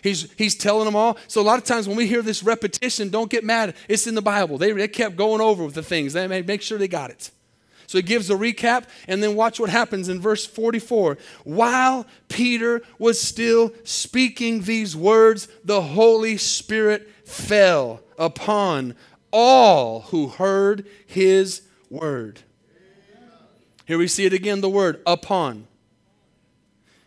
[0.02, 1.18] He's, he's telling them all.
[1.28, 3.74] So a lot of times when we hear this repetition, don't get mad.
[3.86, 4.56] It's in the Bible.
[4.56, 6.14] They, they kept going over with the things.
[6.14, 7.30] They made make sure they got it.
[7.90, 11.18] So he gives a recap, and then watch what happens in verse 44.
[11.42, 18.94] While Peter was still speaking these words, the Holy Spirit fell upon
[19.32, 22.42] all who heard his word.
[23.86, 25.66] Here we see it again the word upon.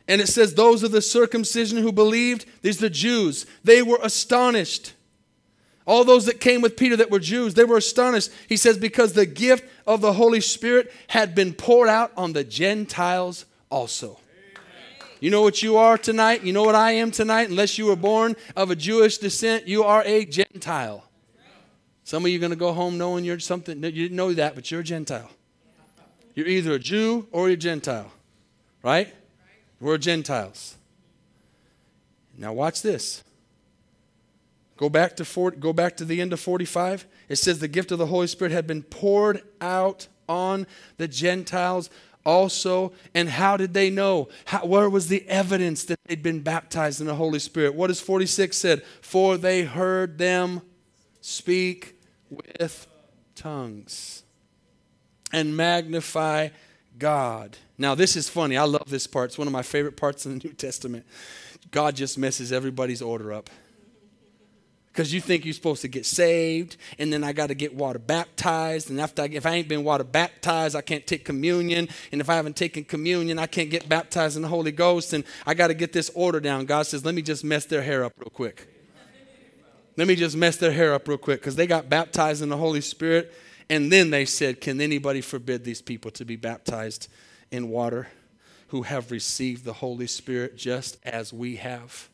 [0.06, 4.92] And it says, Those of the circumcision who believed, these the Jews, they were astonished
[5.86, 8.32] all those that came with Peter that were Jews, they were astonished.
[8.48, 12.44] He says, because the gift of the Holy Spirit had been poured out on the
[12.44, 14.20] Gentiles also.
[15.20, 16.44] You know what you are tonight?
[16.44, 17.50] You know what I am tonight?
[17.50, 21.06] Unless you were born of a Jewish descent, you are a Gentile.
[22.04, 23.82] Some of you are going to go home knowing you're something.
[23.82, 25.32] You didn't know that, but you're a Gentile.
[26.36, 28.12] You're either a Jew or a Gentile,
[28.82, 29.14] right?
[29.80, 30.76] We're Gentiles.
[32.38, 33.24] Now, watch this.
[34.78, 37.06] Go back to 40, go back to the end of 45.
[37.30, 40.66] It says the gift of the Holy Spirit had been poured out on
[40.98, 41.90] the Gentiles
[42.26, 42.94] also.
[43.14, 44.30] And how did they know?
[44.46, 47.76] How, where was the evidence that they'd been baptized in the Holy Spirit?
[47.76, 48.84] What does 46 said?
[49.02, 50.62] For they heard them
[51.22, 51.96] speak
[52.30, 52.88] with
[53.36, 54.24] tongues
[55.32, 56.50] and magnify
[56.98, 57.58] God.
[57.78, 58.58] Now, this is funny.
[58.58, 59.32] I love this part.
[59.32, 61.06] It's one of my favorite parts in the New Testament.
[61.72, 63.50] God just messes everybody's order up
[64.94, 68.00] because you think you're supposed to get saved and then i got to get water
[68.00, 72.22] baptized and after I, if i ain't been water baptized i can't take communion and
[72.22, 75.54] if i haven't taken communion i can't get baptized in the holy ghost and i
[75.54, 76.66] got to get this order down.
[76.66, 78.68] God says let me just mess their hair up real quick.
[79.96, 82.58] Let me just mess their hair up real quick because they got baptized in the
[82.58, 83.34] holy spirit
[83.70, 87.08] and then they said can anybody forbid these people to be baptized
[87.52, 88.08] in water
[88.68, 92.10] who have received the holy spirit just as we have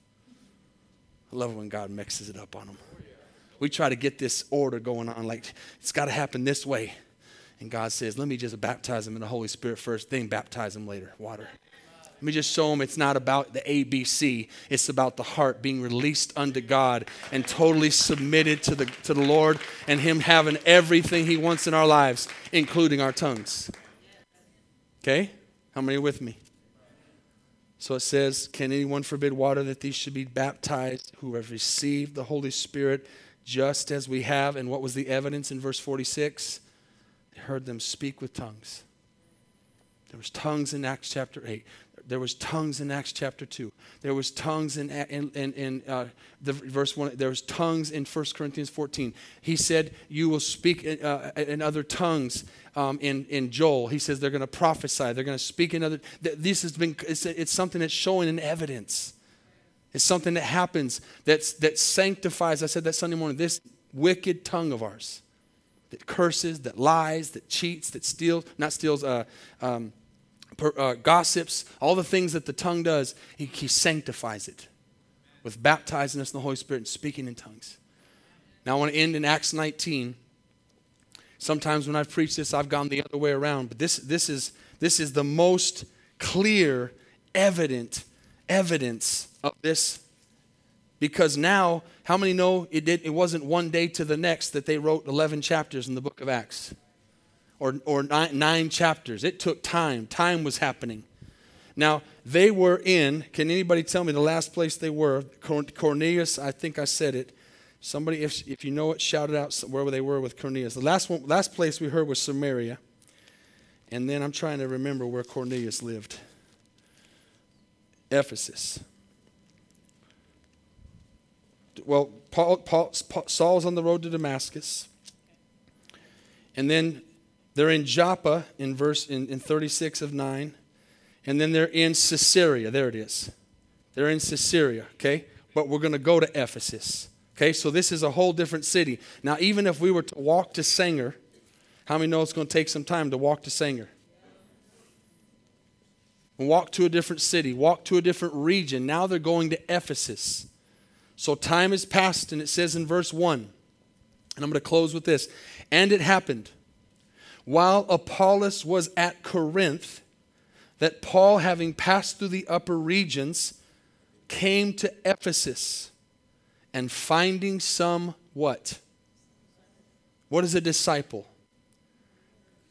[1.31, 2.77] I love when God mixes it up on them.
[3.59, 6.93] We try to get this order going on, like it's got to happen this way.
[7.59, 10.73] And God says, let me just baptize them in the Holy Spirit first, then baptize
[10.73, 11.49] them later, water.
[12.19, 14.49] Let me just show them it's not about the ABC.
[14.69, 19.21] It's about the heart being released unto God and totally submitted to the, to the
[19.21, 23.71] Lord and Him having everything He wants in our lives, including our tongues.
[25.01, 25.31] Okay?
[25.73, 26.37] How many are with me?
[27.79, 32.13] So it says, Can anyone forbid water that these should be baptized who have received
[32.13, 33.07] the Holy Spirit
[33.45, 34.57] just as we have?
[34.57, 36.59] And what was the evidence in verse 46?
[37.33, 38.83] They heard them speak with tongues.
[40.09, 41.65] There was tongues in Acts chapter 8.
[42.05, 43.71] There was tongues in Acts chapter 2.
[44.01, 46.07] There was tongues in, in, in, in uh,
[46.41, 47.11] the verse 1.
[47.15, 49.13] There was tongues in 1 Corinthians 14.
[49.41, 53.87] He said, You will speak in, uh, in other tongues um, in, in Joel.
[53.87, 55.13] He says they're going to prophesy.
[55.13, 55.99] They're going to speak in other.
[56.21, 59.13] This has been, it's, it's something that's showing in evidence.
[59.93, 63.59] It's something that happens that's, that sanctifies, I said that Sunday morning, this
[63.93, 65.21] wicked tongue of ours
[65.89, 69.23] that curses, that lies, that cheats, that steals, not steals, uh,
[69.61, 69.91] um,
[70.57, 74.67] per, uh, gossips, all the things that the tongue does, he, he sanctifies it
[75.43, 77.77] with baptizing us in the Holy Spirit and speaking in tongues.
[78.65, 80.15] Now I want to end in Acts 19.
[81.39, 84.51] Sometimes when I've preached this, I've gone the other way around, but this, this, is,
[84.79, 85.85] this is the most
[86.19, 86.91] clear,
[87.33, 88.03] evident
[88.47, 89.99] evidence of this.
[90.99, 94.65] Because now, how many know it, did, it wasn't one day to the next that
[94.65, 96.75] they wrote 11 chapters in the book of Acts?
[97.59, 99.23] or, or nine, nine chapters.
[99.23, 101.03] It took time, time was happening.
[101.75, 105.23] Now, they were in, can anybody tell me the last place they were?
[105.41, 107.35] Cornelius, I think I said it.
[107.81, 110.73] Somebody, if, if you know it, shout it out wherever they were with Cornelius.
[110.73, 112.77] The last, one, last place we heard was Samaria.
[113.91, 116.19] And then I'm trying to remember where Cornelius lived
[118.11, 118.79] Ephesus.
[121.85, 124.87] Well, Paul, Paul, Paul, Saul's on the road to Damascus.
[126.55, 127.01] And then
[127.55, 130.53] they're in Joppa in verse in, in 36 of 9.
[131.25, 132.69] And then they're in Caesarea.
[132.71, 133.31] There it is.
[133.93, 135.25] They're in Caesarea, okay?
[135.53, 137.09] But we're going to go to Ephesus.
[137.39, 138.99] Okay, so this is a whole different city.
[139.23, 141.15] Now, even if we were to walk to Sanger,
[141.85, 143.87] how many know it's going to take some time to walk to Sanger?
[146.37, 148.85] Walk to a different city, walk to a different region.
[148.85, 150.47] Now they're going to Ephesus.
[151.15, 153.49] So time has passed, and it says in verse 1, and
[154.35, 155.29] I'm going to close with this.
[155.71, 156.51] And it happened
[157.45, 160.01] while Apollos was at Corinth
[160.79, 163.53] that Paul, having passed through the upper regions,
[164.27, 165.91] came to Ephesus
[166.73, 168.79] and finding some what?
[170.29, 171.27] What is a disciple?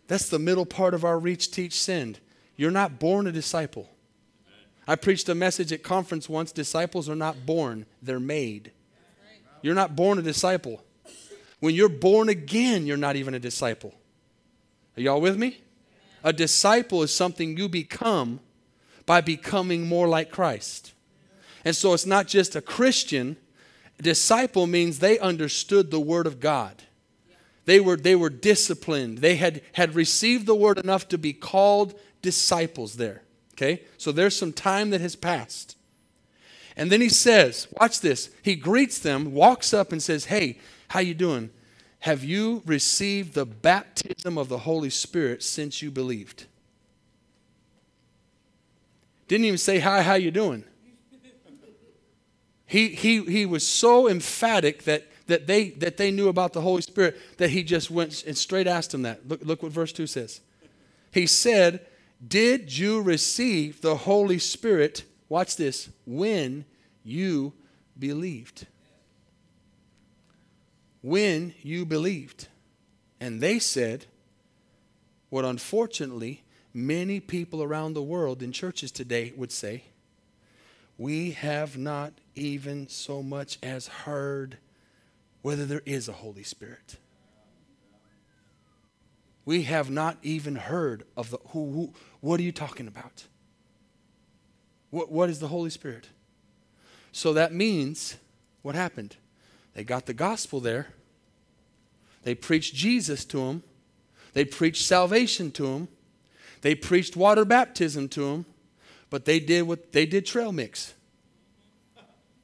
[0.06, 2.18] That's the middle part of our reach, teach, send.
[2.56, 3.88] You're not born a disciple.
[4.86, 8.72] I preached a message at conference once disciples are not born, they're made.
[9.60, 10.82] You're not born a disciple.
[11.60, 13.92] When you're born again, you're not even a disciple.
[14.96, 15.60] Are y'all with me?
[16.24, 18.40] A disciple is something you become
[19.04, 20.92] by becoming more like Christ.
[21.64, 23.36] And so it's not just a Christian,
[24.00, 26.84] disciple means they understood the word of God.
[27.64, 29.18] They were, they were disciplined.
[29.18, 33.22] They had, had received the word enough to be called disciples there.
[33.54, 33.82] Okay?
[33.96, 35.76] So there's some time that has passed.
[36.78, 38.30] And then he says, watch this.
[38.40, 41.50] He greets them, walks up and says, "Hey, how you doing?
[42.00, 46.46] Have you received the baptism of the Holy Spirit since you believed?"
[49.26, 50.64] Didn't even say, "Hi, how you doing?"
[52.68, 56.82] He, he, he was so emphatic that, that, they, that they knew about the Holy
[56.82, 59.26] Spirit that he just went and straight asked them that.
[59.26, 60.40] Look, look what verse 2 says.
[61.10, 61.84] He said,
[62.26, 66.66] Did you receive the Holy Spirit, watch this, when
[67.02, 67.54] you
[67.98, 68.66] believed?
[71.00, 72.48] When you believed.
[73.18, 74.04] And they said,
[75.30, 79.84] what unfortunately many people around the world in churches today would say,
[80.98, 84.58] we have not even so much as heard
[85.40, 86.96] whether there is a Holy Spirit.
[89.44, 93.24] We have not even heard of the who, who what are you talking about?
[94.90, 96.08] What, what is the Holy Spirit?
[97.12, 98.16] So that means
[98.62, 99.16] what happened?
[99.74, 100.88] They got the gospel there.
[102.24, 103.62] They preached Jesus to them.
[104.34, 105.88] They preached salvation to them.
[106.60, 108.46] They preached water baptism to them.
[109.10, 110.94] But they did what they did trail mix.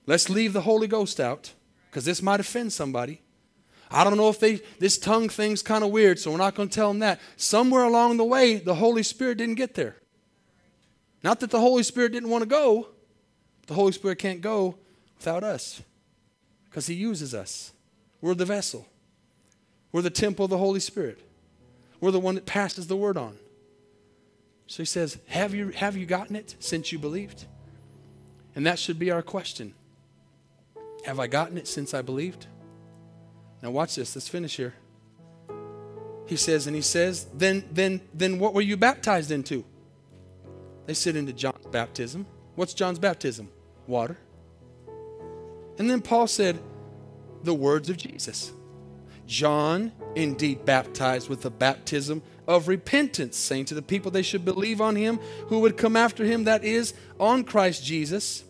[0.06, 1.52] Let's leave the Holy Ghost out
[1.90, 3.20] because this might offend somebody.
[3.90, 6.68] I don't know if they this tongue thing's kind of weird, so we're not going
[6.68, 7.20] to tell them that.
[7.36, 9.96] Somewhere along the way, the Holy Spirit didn't get there.
[11.22, 12.88] Not that the Holy Spirit didn't want to go.
[13.66, 14.76] The Holy Spirit can't go
[15.16, 15.82] without us
[16.66, 17.72] because He uses us.
[18.20, 18.86] We're the vessel.
[19.92, 21.20] We're the temple of the Holy Spirit.
[22.00, 23.38] We're the one that passes the word on.
[24.66, 27.46] So he says, Have you, have you gotten it since you believed?
[28.54, 29.74] And that should be our question.
[31.04, 32.46] Have I gotten it since I believed?
[33.62, 34.14] Now watch this.
[34.14, 34.74] Let's finish here.
[36.26, 39.64] He says, and he says, then, then, then what were you baptized into?
[40.86, 42.26] They said into John's baptism.
[42.54, 43.50] What's John's baptism?
[43.86, 44.16] Water.
[45.78, 46.58] And then Paul said,
[47.42, 48.52] the words of Jesus.
[49.26, 54.80] John indeed baptized with the baptism of repentance, saying to the people they should believe
[54.80, 58.44] on him who would come after him, that is, on Christ Jesus.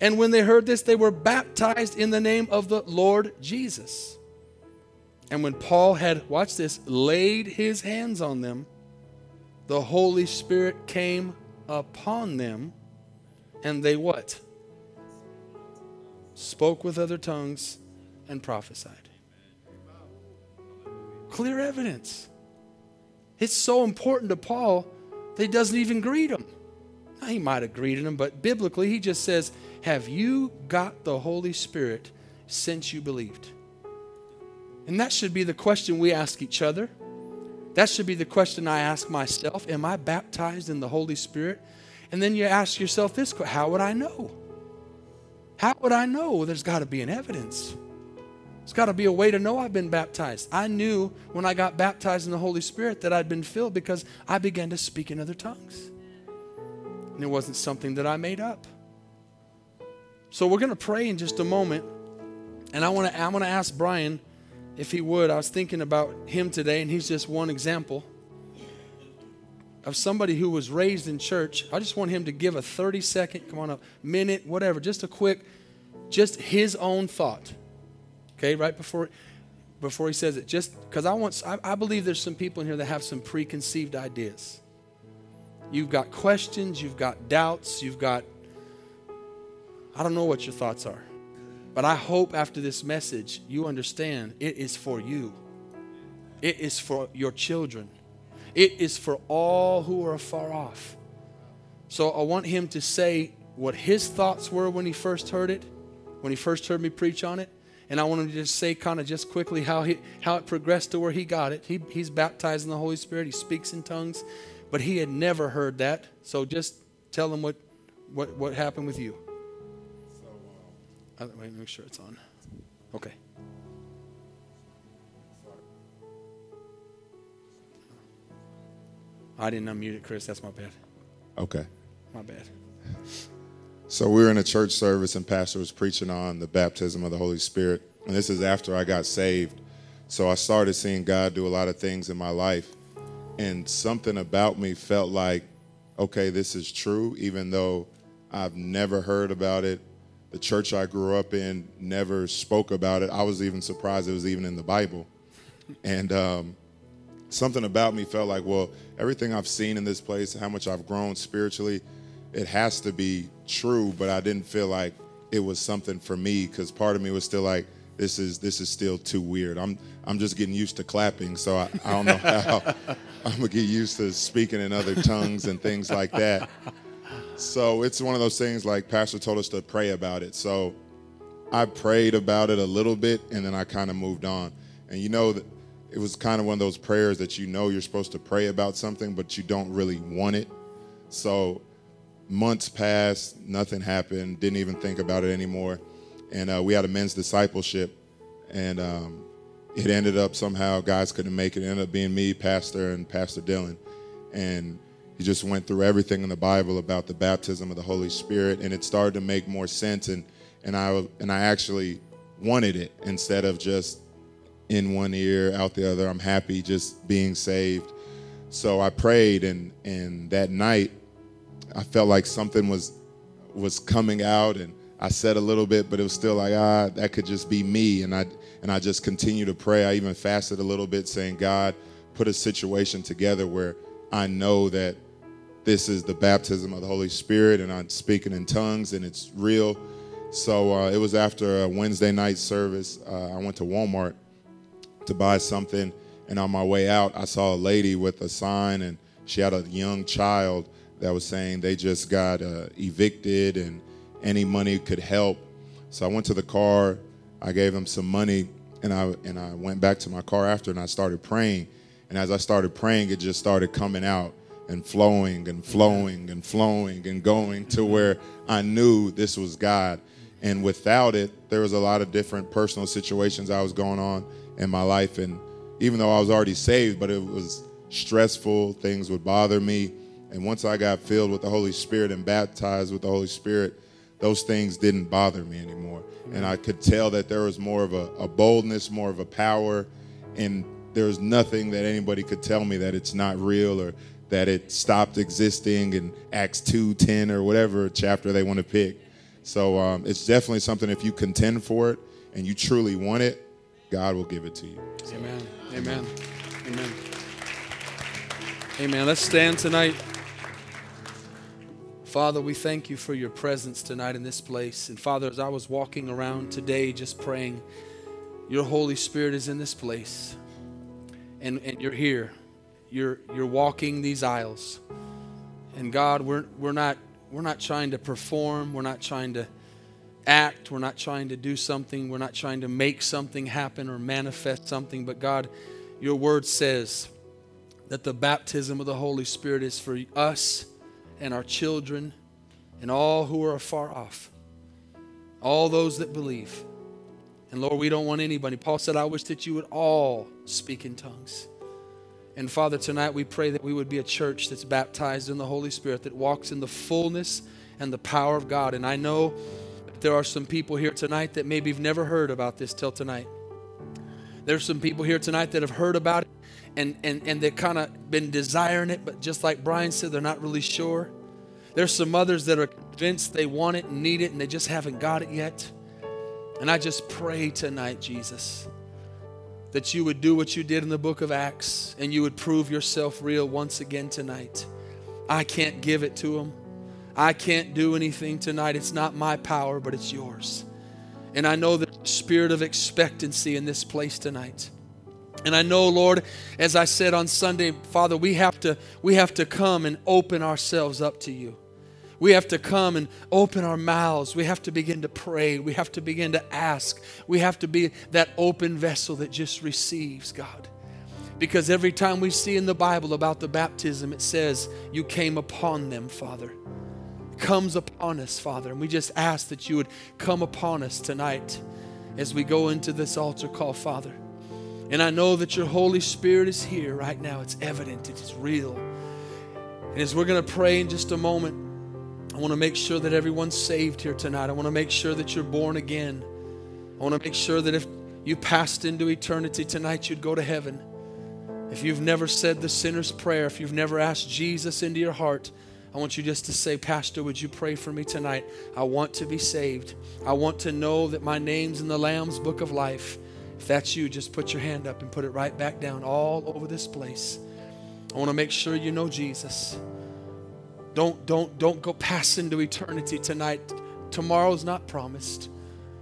[0.00, 4.18] And when they heard this, they were baptized in the name of the Lord Jesus.
[5.30, 8.66] And when Paul had, watch this, laid his hands on them,
[9.66, 11.34] the Holy Spirit came
[11.68, 12.72] upon them,
[13.64, 14.38] and they what?
[16.34, 17.78] Spoke with other tongues
[18.28, 19.08] and prophesied.
[21.30, 22.28] Clear evidence.
[23.38, 24.86] It's so important to Paul
[25.36, 26.44] that he doesn't even greet them.
[27.26, 31.52] He might have greeted him, but biblically, he just says, Have you got the Holy
[31.52, 32.10] Spirit
[32.46, 33.48] since you believed?
[34.86, 36.88] And that should be the question we ask each other.
[37.74, 41.60] That should be the question I ask myself Am I baptized in the Holy Spirit?
[42.12, 44.30] And then you ask yourself this How would I know?
[45.58, 46.44] How would I know?
[46.44, 47.74] There's got to be an evidence.
[48.66, 50.48] There's got to be a way to know I've been baptized.
[50.50, 54.04] I knew when I got baptized in the Holy Spirit that I'd been filled because
[54.26, 55.92] I began to speak in other tongues.
[57.14, 58.66] And it wasn't something that I made up.
[60.30, 61.84] So we're going to pray in just a moment.
[62.72, 64.18] And I want to I'm going to ask Brian
[64.76, 65.30] if he would.
[65.30, 68.04] I was thinking about him today and he's just one example
[69.84, 71.66] of somebody who was raised in church.
[71.72, 75.04] I just want him to give a 30 second, come on a minute, whatever, just
[75.04, 75.44] a quick
[76.10, 77.52] just his own thought.
[78.38, 79.08] Okay, right before
[79.80, 80.46] before he says it.
[80.46, 83.20] Just because I want I, I believe there's some people in here that have some
[83.20, 84.60] preconceived ideas.
[85.70, 88.24] You've got questions, you've got doubts, you've got
[89.94, 91.02] I don't know what your thoughts are.
[91.74, 95.34] But I hope after this message you understand it is for you.
[96.42, 97.88] It is for your children.
[98.54, 100.96] It is for all who are afar off.
[101.88, 105.62] So I want him to say what his thoughts were when he first heard it,
[106.20, 107.50] when he first heard me preach on it.
[107.88, 110.90] And I want to just say kind of just quickly how, he, how it progressed
[110.90, 111.64] to where he got it.
[111.66, 113.26] He, he's baptized in the Holy Spirit.
[113.26, 114.24] He speaks in tongues.
[114.70, 116.06] But he had never heard that.
[116.22, 116.74] So just
[117.12, 117.56] tell him what,
[118.12, 119.16] what, what happened with you.
[120.14, 122.18] So, uh, wait, make sure it's on.
[122.94, 123.12] Okay.
[129.38, 130.26] I didn't unmute it, Chris.
[130.26, 130.70] That's my bad.
[131.38, 131.66] Okay.
[132.14, 132.48] My bad.
[133.88, 137.12] So we were in a church service and pastor was preaching on the baptism of
[137.12, 137.88] the Holy Spirit.
[138.04, 139.60] And this is after I got saved.
[140.08, 142.74] So I started seeing God do a lot of things in my life.
[143.38, 145.44] And something about me felt like,
[146.00, 147.86] okay, this is true, even though
[148.32, 149.80] I've never heard about it.
[150.32, 153.10] The church I grew up in never spoke about it.
[153.10, 155.06] I was even surprised it was even in the Bible.
[155.84, 156.56] And um,
[157.28, 158.68] something about me felt like, well,
[158.98, 161.80] everything I've seen in this place, how much I've grown spiritually,
[162.32, 163.92] it has to be true.
[163.98, 164.94] But I didn't feel like
[165.30, 167.66] it was something for me because part of me was still like,
[167.96, 169.58] this is this is still too weird.
[169.58, 172.62] I'm I'm just getting used to clapping, so I, I don't know how
[173.24, 176.48] I'm gonna get used to speaking in other tongues and things like that.
[177.36, 180.34] So it's one of those things like Pastor told us to pray about it.
[180.34, 180.74] So
[181.52, 184.52] I prayed about it a little bit and then I kind of moved on.
[184.88, 185.44] And you know that
[185.90, 188.46] it was kind of one of those prayers that you know you're supposed to pray
[188.46, 190.48] about something, but you don't really want it.
[191.08, 191.62] So
[192.28, 195.80] months passed, nothing happened, didn't even think about it anymore.
[196.32, 197.96] And uh, we had a men's discipleship,
[198.50, 199.24] and um,
[199.76, 201.62] it ended up somehow guys couldn't make it.
[201.62, 203.76] It ended up being me, Pastor, and Pastor Dylan.
[204.32, 204.78] And
[205.18, 208.60] he just went through everything in the Bible about the baptism of the Holy Spirit,
[208.60, 210.08] and it started to make more sense.
[210.08, 210.24] And
[210.64, 212.00] and I and I actually
[212.42, 214.00] wanted it instead of just
[214.68, 216.08] in one ear, out the other.
[216.08, 217.92] I'm happy just being saved.
[218.50, 220.90] So I prayed, and and that night,
[221.76, 222.92] I felt like something was
[223.54, 226.88] was coming out, and I said a little bit, but it was still like ah,
[226.94, 228.02] that could just be me.
[228.02, 228.26] And I
[228.62, 229.84] and I just continued to pray.
[229.84, 231.74] I even fasted a little bit, saying, God,
[232.14, 233.76] put a situation together where
[234.10, 234.96] I know that
[235.64, 239.30] this is the baptism of the Holy Spirit, and I'm speaking in tongues, and it's
[239.34, 239.76] real.
[240.30, 243.00] So uh, it was after a Wednesday night service.
[243.06, 244.14] Uh, I went to Walmart
[245.04, 245.92] to buy something,
[246.28, 248.96] and on my way out, I saw a lady with a sign, and
[249.26, 250.70] she had a young child
[251.00, 253.80] that was saying they just got uh, evicted, and
[254.22, 255.38] any money could help.
[255.90, 256.98] So I went to the car,
[257.40, 258.48] I gave them some money,
[258.82, 261.68] and I and I went back to my car after, and I started praying.
[262.08, 264.32] And as I started praying, it just started coming out
[264.68, 268.18] and flowing and flowing and flowing and going to where
[268.48, 270.00] I knew this was God.
[270.42, 274.24] And without it, there was a lot of different personal situations I was going on
[274.58, 275.18] in my life.
[275.18, 275.38] And
[275.80, 279.92] even though I was already saved, but it was stressful, things would bother me.
[280.30, 283.80] And once I got filled with the Holy Spirit and baptized with the Holy Spirit,
[284.18, 286.02] those things didn't bother me anymore.
[286.32, 289.24] And I could tell that there was more of a, a boldness, more of a
[289.24, 289.86] power,
[290.36, 290.64] and
[290.94, 293.94] there was nothing that anybody could tell me that it's not real or
[294.28, 298.98] that it stopped existing in Acts 2, 10, or whatever chapter they want to pick.
[299.42, 301.98] So um, it's definitely something if you contend for it
[302.34, 303.46] and you truly want it,
[303.90, 304.80] God will give it to you.
[305.12, 305.46] Amen.
[305.74, 306.06] Amen.
[306.66, 306.92] Amen.
[308.80, 309.06] Amen.
[309.06, 309.94] Let's stand tonight.
[312.16, 314.88] Father, we thank you for your presence tonight in this place.
[314.88, 317.60] And Father, as I was walking around today just praying,
[318.48, 320.34] your Holy Spirit is in this place.
[321.42, 322.32] And, and you're here.
[322.88, 324.80] You're, you're walking these aisles.
[325.76, 326.96] And God, we're, we're, not,
[327.30, 328.72] we're not trying to perform.
[328.72, 329.46] We're not trying to
[330.26, 330.70] act.
[330.70, 332.08] We're not trying to do something.
[332.08, 335.04] We're not trying to make something happen or manifest something.
[335.04, 335.50] But God,
[336.00, 337.10] your word says
[337.88, 340.64] that the baptism of the Holy Spirit is for us
[341.20, 342.12] and our children
[342.80, 344.30] and all who are afar off,
[345.40, 346.64] all those that believe.
[347.50, 348.56] And Lord, we don't want anybody.
[348.56, 351.48] Paul said, I wish that you would all speak in tongues.
[352.36, 355.46] And Father, tonight we pray that we would be a church that's baptized in the
[355.46, 357.42] Holy Spirit, that walks in the fullness
[357.80, 358.74] and the power of God.
[358.74, 359.32] And I know
[360.00, 363.26] there are some people here tonight that maybe have never heard about this till tonight.
[364.44, 366.25] There's some people here tonight that have heard about
[366.76, 370.20] and, and, and they've kind of been desiring it, but just like Brian said, they're
[370.20, 371.10] not really sure.
[371.74, 374.68] There's some others that are convinced they want it and need it and they just
[374.68, 375.70] haven't got it yet.
[376.60, 378.68] And I just pray tonight, Jesus,
[379.72, 382.36] that you would do what you did in the book of Acts and you would
[382.36, 384.64] prove yourself real once again tonight.
[385.28, 386.52] I can't give it to them.
[387.16, 388.76] I can't do anything tonight.
[388.76, 390.64] It's not my power, but it's yours.
[391.34, 394.70] And I know the spirit of expectancy in this place tonight.
[395.44, 396.24] And I know, Lord,
[396.58, 400.42] as I said on Sunday, Father, we have to we have to come and open
[400.42, 401.56] ourselves up to you.
[402.18, 404.34] We have to come and open our mouths.
[404.34, 405.58] We have to begin to pray.
[405.58, 407.02] We have to begin to ask.
[407.26, 410.68] We have to be that open vessel that just receives, God.
[411.38, 415.36] Because every time we see in the Bible about the baptism, it says, You came
[415.36, 416.50] upon them, Father.
[417.32, 418.70] It comes upon us, Father.
[418.70, 421.60] And we just ask that you would come upon us tonight
[422.16, 424.14] as we go into this altar call, Father.
[424.90, 427.40] And I know that your Holy Spirit is here right now.
[427.40, 428.76] It's evident, it is real.
[429.92, 431.66] And as we're going to pray in just a moment,
[432.34, 434.50] I want to make sure that everyone's saved here tonight.
[434.50, 436.22] I want to make sure that you're born again.
[437.00, 437.86] I want to make sure that if
[438.24, 440.80] you passed into eternity tonight, you'd go to heaven.
[441.72, 445.50] If you've never said the sinner's prayer, if you've never asked Jesus into your heart,
[445.94, 448.44] I want you just to say, Pastor, would you pray for me tonight?
[448.76, 449.94] I want to be saved.
[450.26, 453.18] I want to know that my name's in the Lamb's book of life.
[453.58, 456.52] If that's you, just put your hand up and put it right back down all
[456.54, 457.38] over this place.
[458.14, 459.78] I want to make sure you know Jesus.
[460.94, 463.60] Don't, don't, don't go pass into eternity tonight.
[464.10, 465.50] Tomorrow's not promised.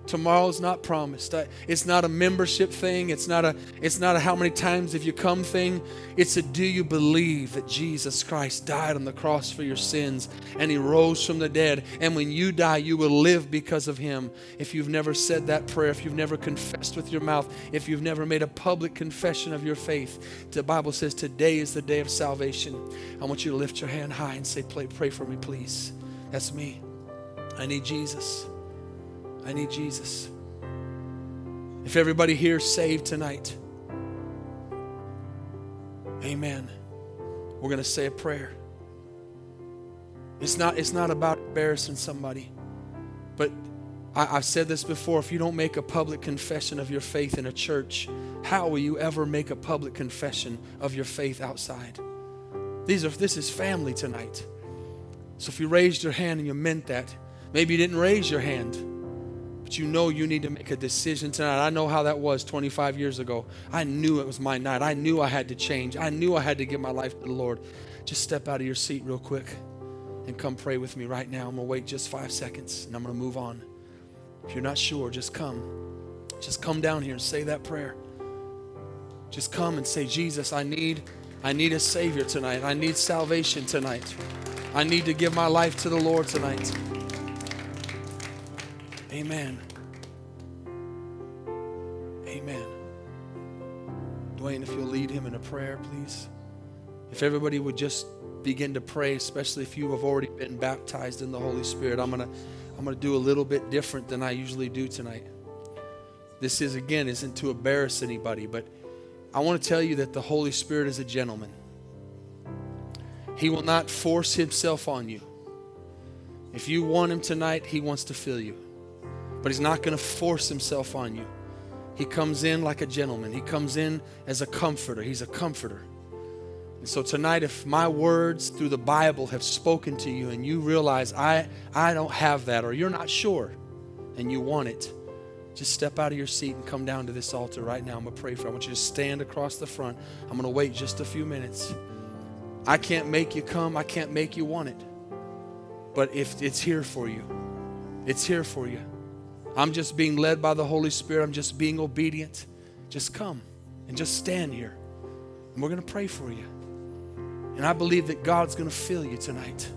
[0.06, 1.34] Tomorrow's not promised.
[1.66, 3.10] It's not a membership thing.
[3.10, 5.80] It's not a it's not a how many times have you come thing.
[6.16, 10.28] It's a do you believe that Jesus Christ died on the cross for your sins
[10.58, 13.96] and he rose from the dead and when you die you will live because of
[13.96, 14.30] him.
[14.58, 18.02] If you've never said that prayer, if you've never confessed with your mouth, if you've
[18.02, 22.00] never made a public confession of your faith, the Bible says today is the day
[22.00, 22.74] of salvation.
[23.22, 25.92] I want you to lift your hand high and say pray, pray for me please.
[26.30, 26.80] That's me.
[27.56, 28.46] I need Jesus.
[29.44, 30.28] I need Jesus.
[31.84, 33.54] If everybody here is saved tonight,
[36.22, 36.70] amen.
[37.60, 38.52] We're going to say a prayer.
[40.40, 42.50] It's not, it's not about embarrassing somebody,
[43.36, 43.50] but
[44.14, 45.18] I, I've said this before.
[45.18, 48.08] If you don't make a public confession of your faith in a church,
[48.42, 51.98] how will you ever make a public confession of your faith outside?
[52.86, 54.44] These are, this is family tonight.
[55.36, 57.14] So if you raised your hand and you meant that,
[57.52, 58.93] maybe you didn't raise your hand
[59.64, 61.66] but you know you need to make a decision tonight.
[61.66, 63.46] I know how that was 25 years ago.
[63.72, 64.82] I knew it was my night.
[64.82, 65.96] I knew I had to change.
[65.96, 67.60] I knew I had to give my life to the Lord.
[68.04, 69.46] Just step out of your seat real quick
[70.26, 71.48] and come pray with me right now.
[71.48, 73.62] I'm going to wait just five seconds and I'm going to move on.
[74.46, 75.62] If you're not sure, just come.
[76.40, 77.96] Just come down here and say that prayer.
[79.30, 81.02] Just come and say, Jesus, I need,
[81.42, 82.62] I need a Savior tonight.
[82.62, 84.14] I need salvation tonight.
[84.74, 86.70] I need to give my life to the Lord tonight.
[89.14, 89.60] Amen.
[92.26, 92.66] Amen.
[94.34, 96.28] Dwayne, if you'll lead him in a prayer, please.
[97.12, 98.06] If everybody would just
[98.42, 102.10] begin to pray, especially if you have already been baptized in the Holy Spirit, I'm
[102.10, 102.28] gonna
[102.76, 105.24] I'm gonna do a little bit different than I usually do tonight.
[106.40, 108.66] This is again isn't to embarrass anybody, but
[109.32, 111.52] I want to tell you that the Holy Spirit is a gentleman.
[113.36, 115.20] He will not force himself on you.
[116.52, 118.63] If you want him tonight, he wants to fill you
[119.44, 121.26] but he's not going to force himself on you.
[121.96, 125.02] He comes in like a gentleman, he comes in as a comforter.
[125.02, 125.82] He's a comforter.
[126.78, 130.60] And so tonight, if my words through the Bible have spoken to you and you
[130.60, 133.52] realize I, I don't have that, or you're not sure
[134.16, 134.90] and you want it,
[135.54, 137.98] just step out of your seat and come down to this altar right now.
[137.98, 138.48] I'm going to pray for you.
[138.48, 139.98] I want you to stand across the front.
[140.22, 141.74] I'm going to wait just a few minutes.
[142.66, 144.80] I can't make you come, I can't make you want it.
[145.94, 147.22] But if it's here for you,
[148.06, 148.80] it's here for you.
[149.56, 151.22] I'm just being led by the Holy Spirit.
[151.22, 152.46] I'm just being obedient.
[152.88, 153.40] Just come
[153.88, 154.76] and just stand here.
[155.54, 156.46] And we're going to pray for you.
[157.56, 159.70] And I believe that God's going to fill you tonight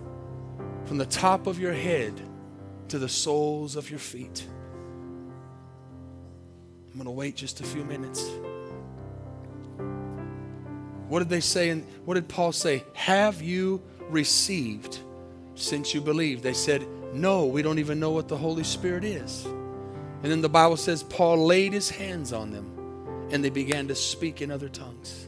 [0.86, 2.19] from the top of your head
[2.88, 4.47] to the soles of your feet.
[6.88, 8.28] I'm going to wait just a few minutes.
[11.07, 11.69] What did they say?
[11.69, 12.84] And what did Paul say?
[12.93, 14.99] Have you received
[15.53, 16.41] since you believed?
[16.41, 19.47] They said, No, we don't even know what the Holy Spirit is.
[20.24, 23.95] And then the Bible says Paul laid his hands on them and they began to
[23.95, 25.28] speak in other tongues.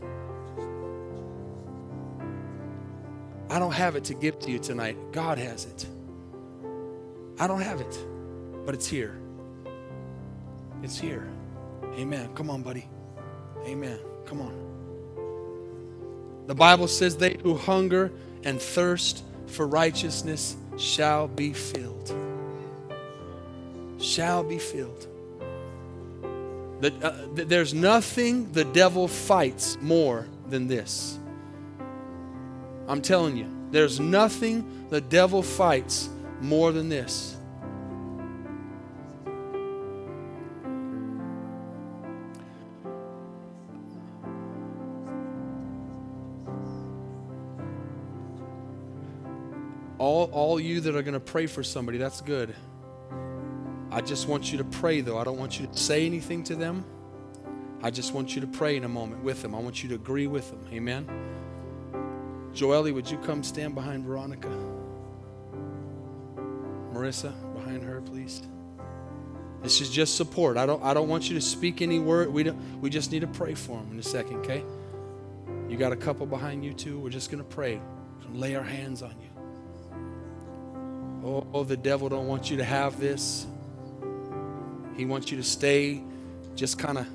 [3.50, 4.98] I don't have it to give to you tonight.
[5.12, 5.86] God has it.
[7.40, 8.06] I don't have it,
[8.66, 9.20] but it's here.
[10.84, 11.28] It's here.
[11.96, 12.30] Amen.
[12.36, 12.88] Come on, buddy.
[13.66, 14.00] Amen.
[14.26, 14.54] Come on.
[16.48, 18.12] The Bible says, They who hunger
[18.44, 22.14] and thirst for righteousness shall be filled.
[24.00, 25.08] Shall be filled.
[26.82, 31.20] That, uh, there's nothing the devil fights more than this.
[32.88, 36.10] I'm telling you, there's nothing the devil fights
[36.42, 37.36] more than this.
[49.98, 52.56] All, all you that are going to pray for somebody, that's good.
[53.92, 55.18] I just want you to pray, though.
[55.18, 56.86] I don't want you to say anything to them.
[57.82, 59.56] I just want you to pray in a moment with them.
[59.56, 60.68] I want you to agree with them.
[60.72, 61.08] Amen.
[62.54, 64.50] Joelle, would you come stand behind Veronica?
[66.94, 68.42] Marissa, behind her, please.
[69.64, 70.58] This is just support.
[70.58, 72.32] I don't, I don't want you to speak any word.
[72.32, 74.64] We, don't, we just need to pray for them in a second, okay?
[75.68, 77.00] You got a couple behind you, too.
[77.00, 77.82] We're just going to pray.
[78.26, 79.30] and lay our hands on you.
[81.26, 83.46] Oh, oh, the devil don't want you to have this.
[85.00, 86.04] He wants you to stay
[86.56, 87.08] just kind of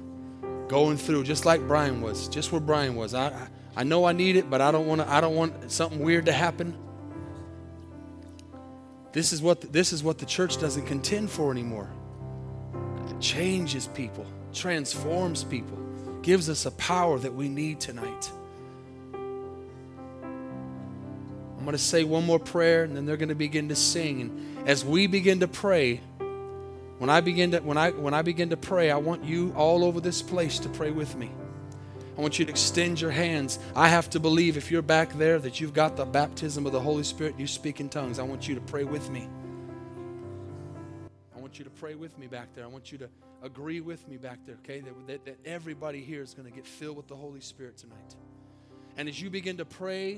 [0.69, 3.13] going through, just like Brian was, just where Brian was.
[3.13, 5.11] I, I, I know I need it, but I don't want to.
[5.11, 6.75] I don't want something weird to happen.
[9.13, 11.91] This is what the, this is what the church doesn't contend for anymore.
[13.11, 14.25] It changes people,
[14.55, 15.77] transforms people,
[16.23, 18.31] gives us a power that we need tonight.
[21.59, 24.23] I'm going to say one more prayer and then they're going to begin to sing.
[24.23, 26.01] And as we begin to pray,
[27.05, 29.85] when I begin to when I when I begin to pray, I want you all
[29.85, 31.31] over this place to pray with me.
[32.17, 33.59] I want you to extend your hands.
[33.77, 36.81] I have to believe if you're back there that you've got the baptism of the
[36.81, 38.19] Holy Spirit, you speak in tongues.
[38.19, 39.29] I want you to pray with me.
[41.37, 42.65] I want you to pray with me back there.
[42.65, 43.11] I want you to
[43.43, 44.81] agree with me back there, okay?
[44.81, 48.15] That, that, that everybody here is going to get filled with the Holy Spirit tonight.
[48.97, 50.13] And as you begin to pray,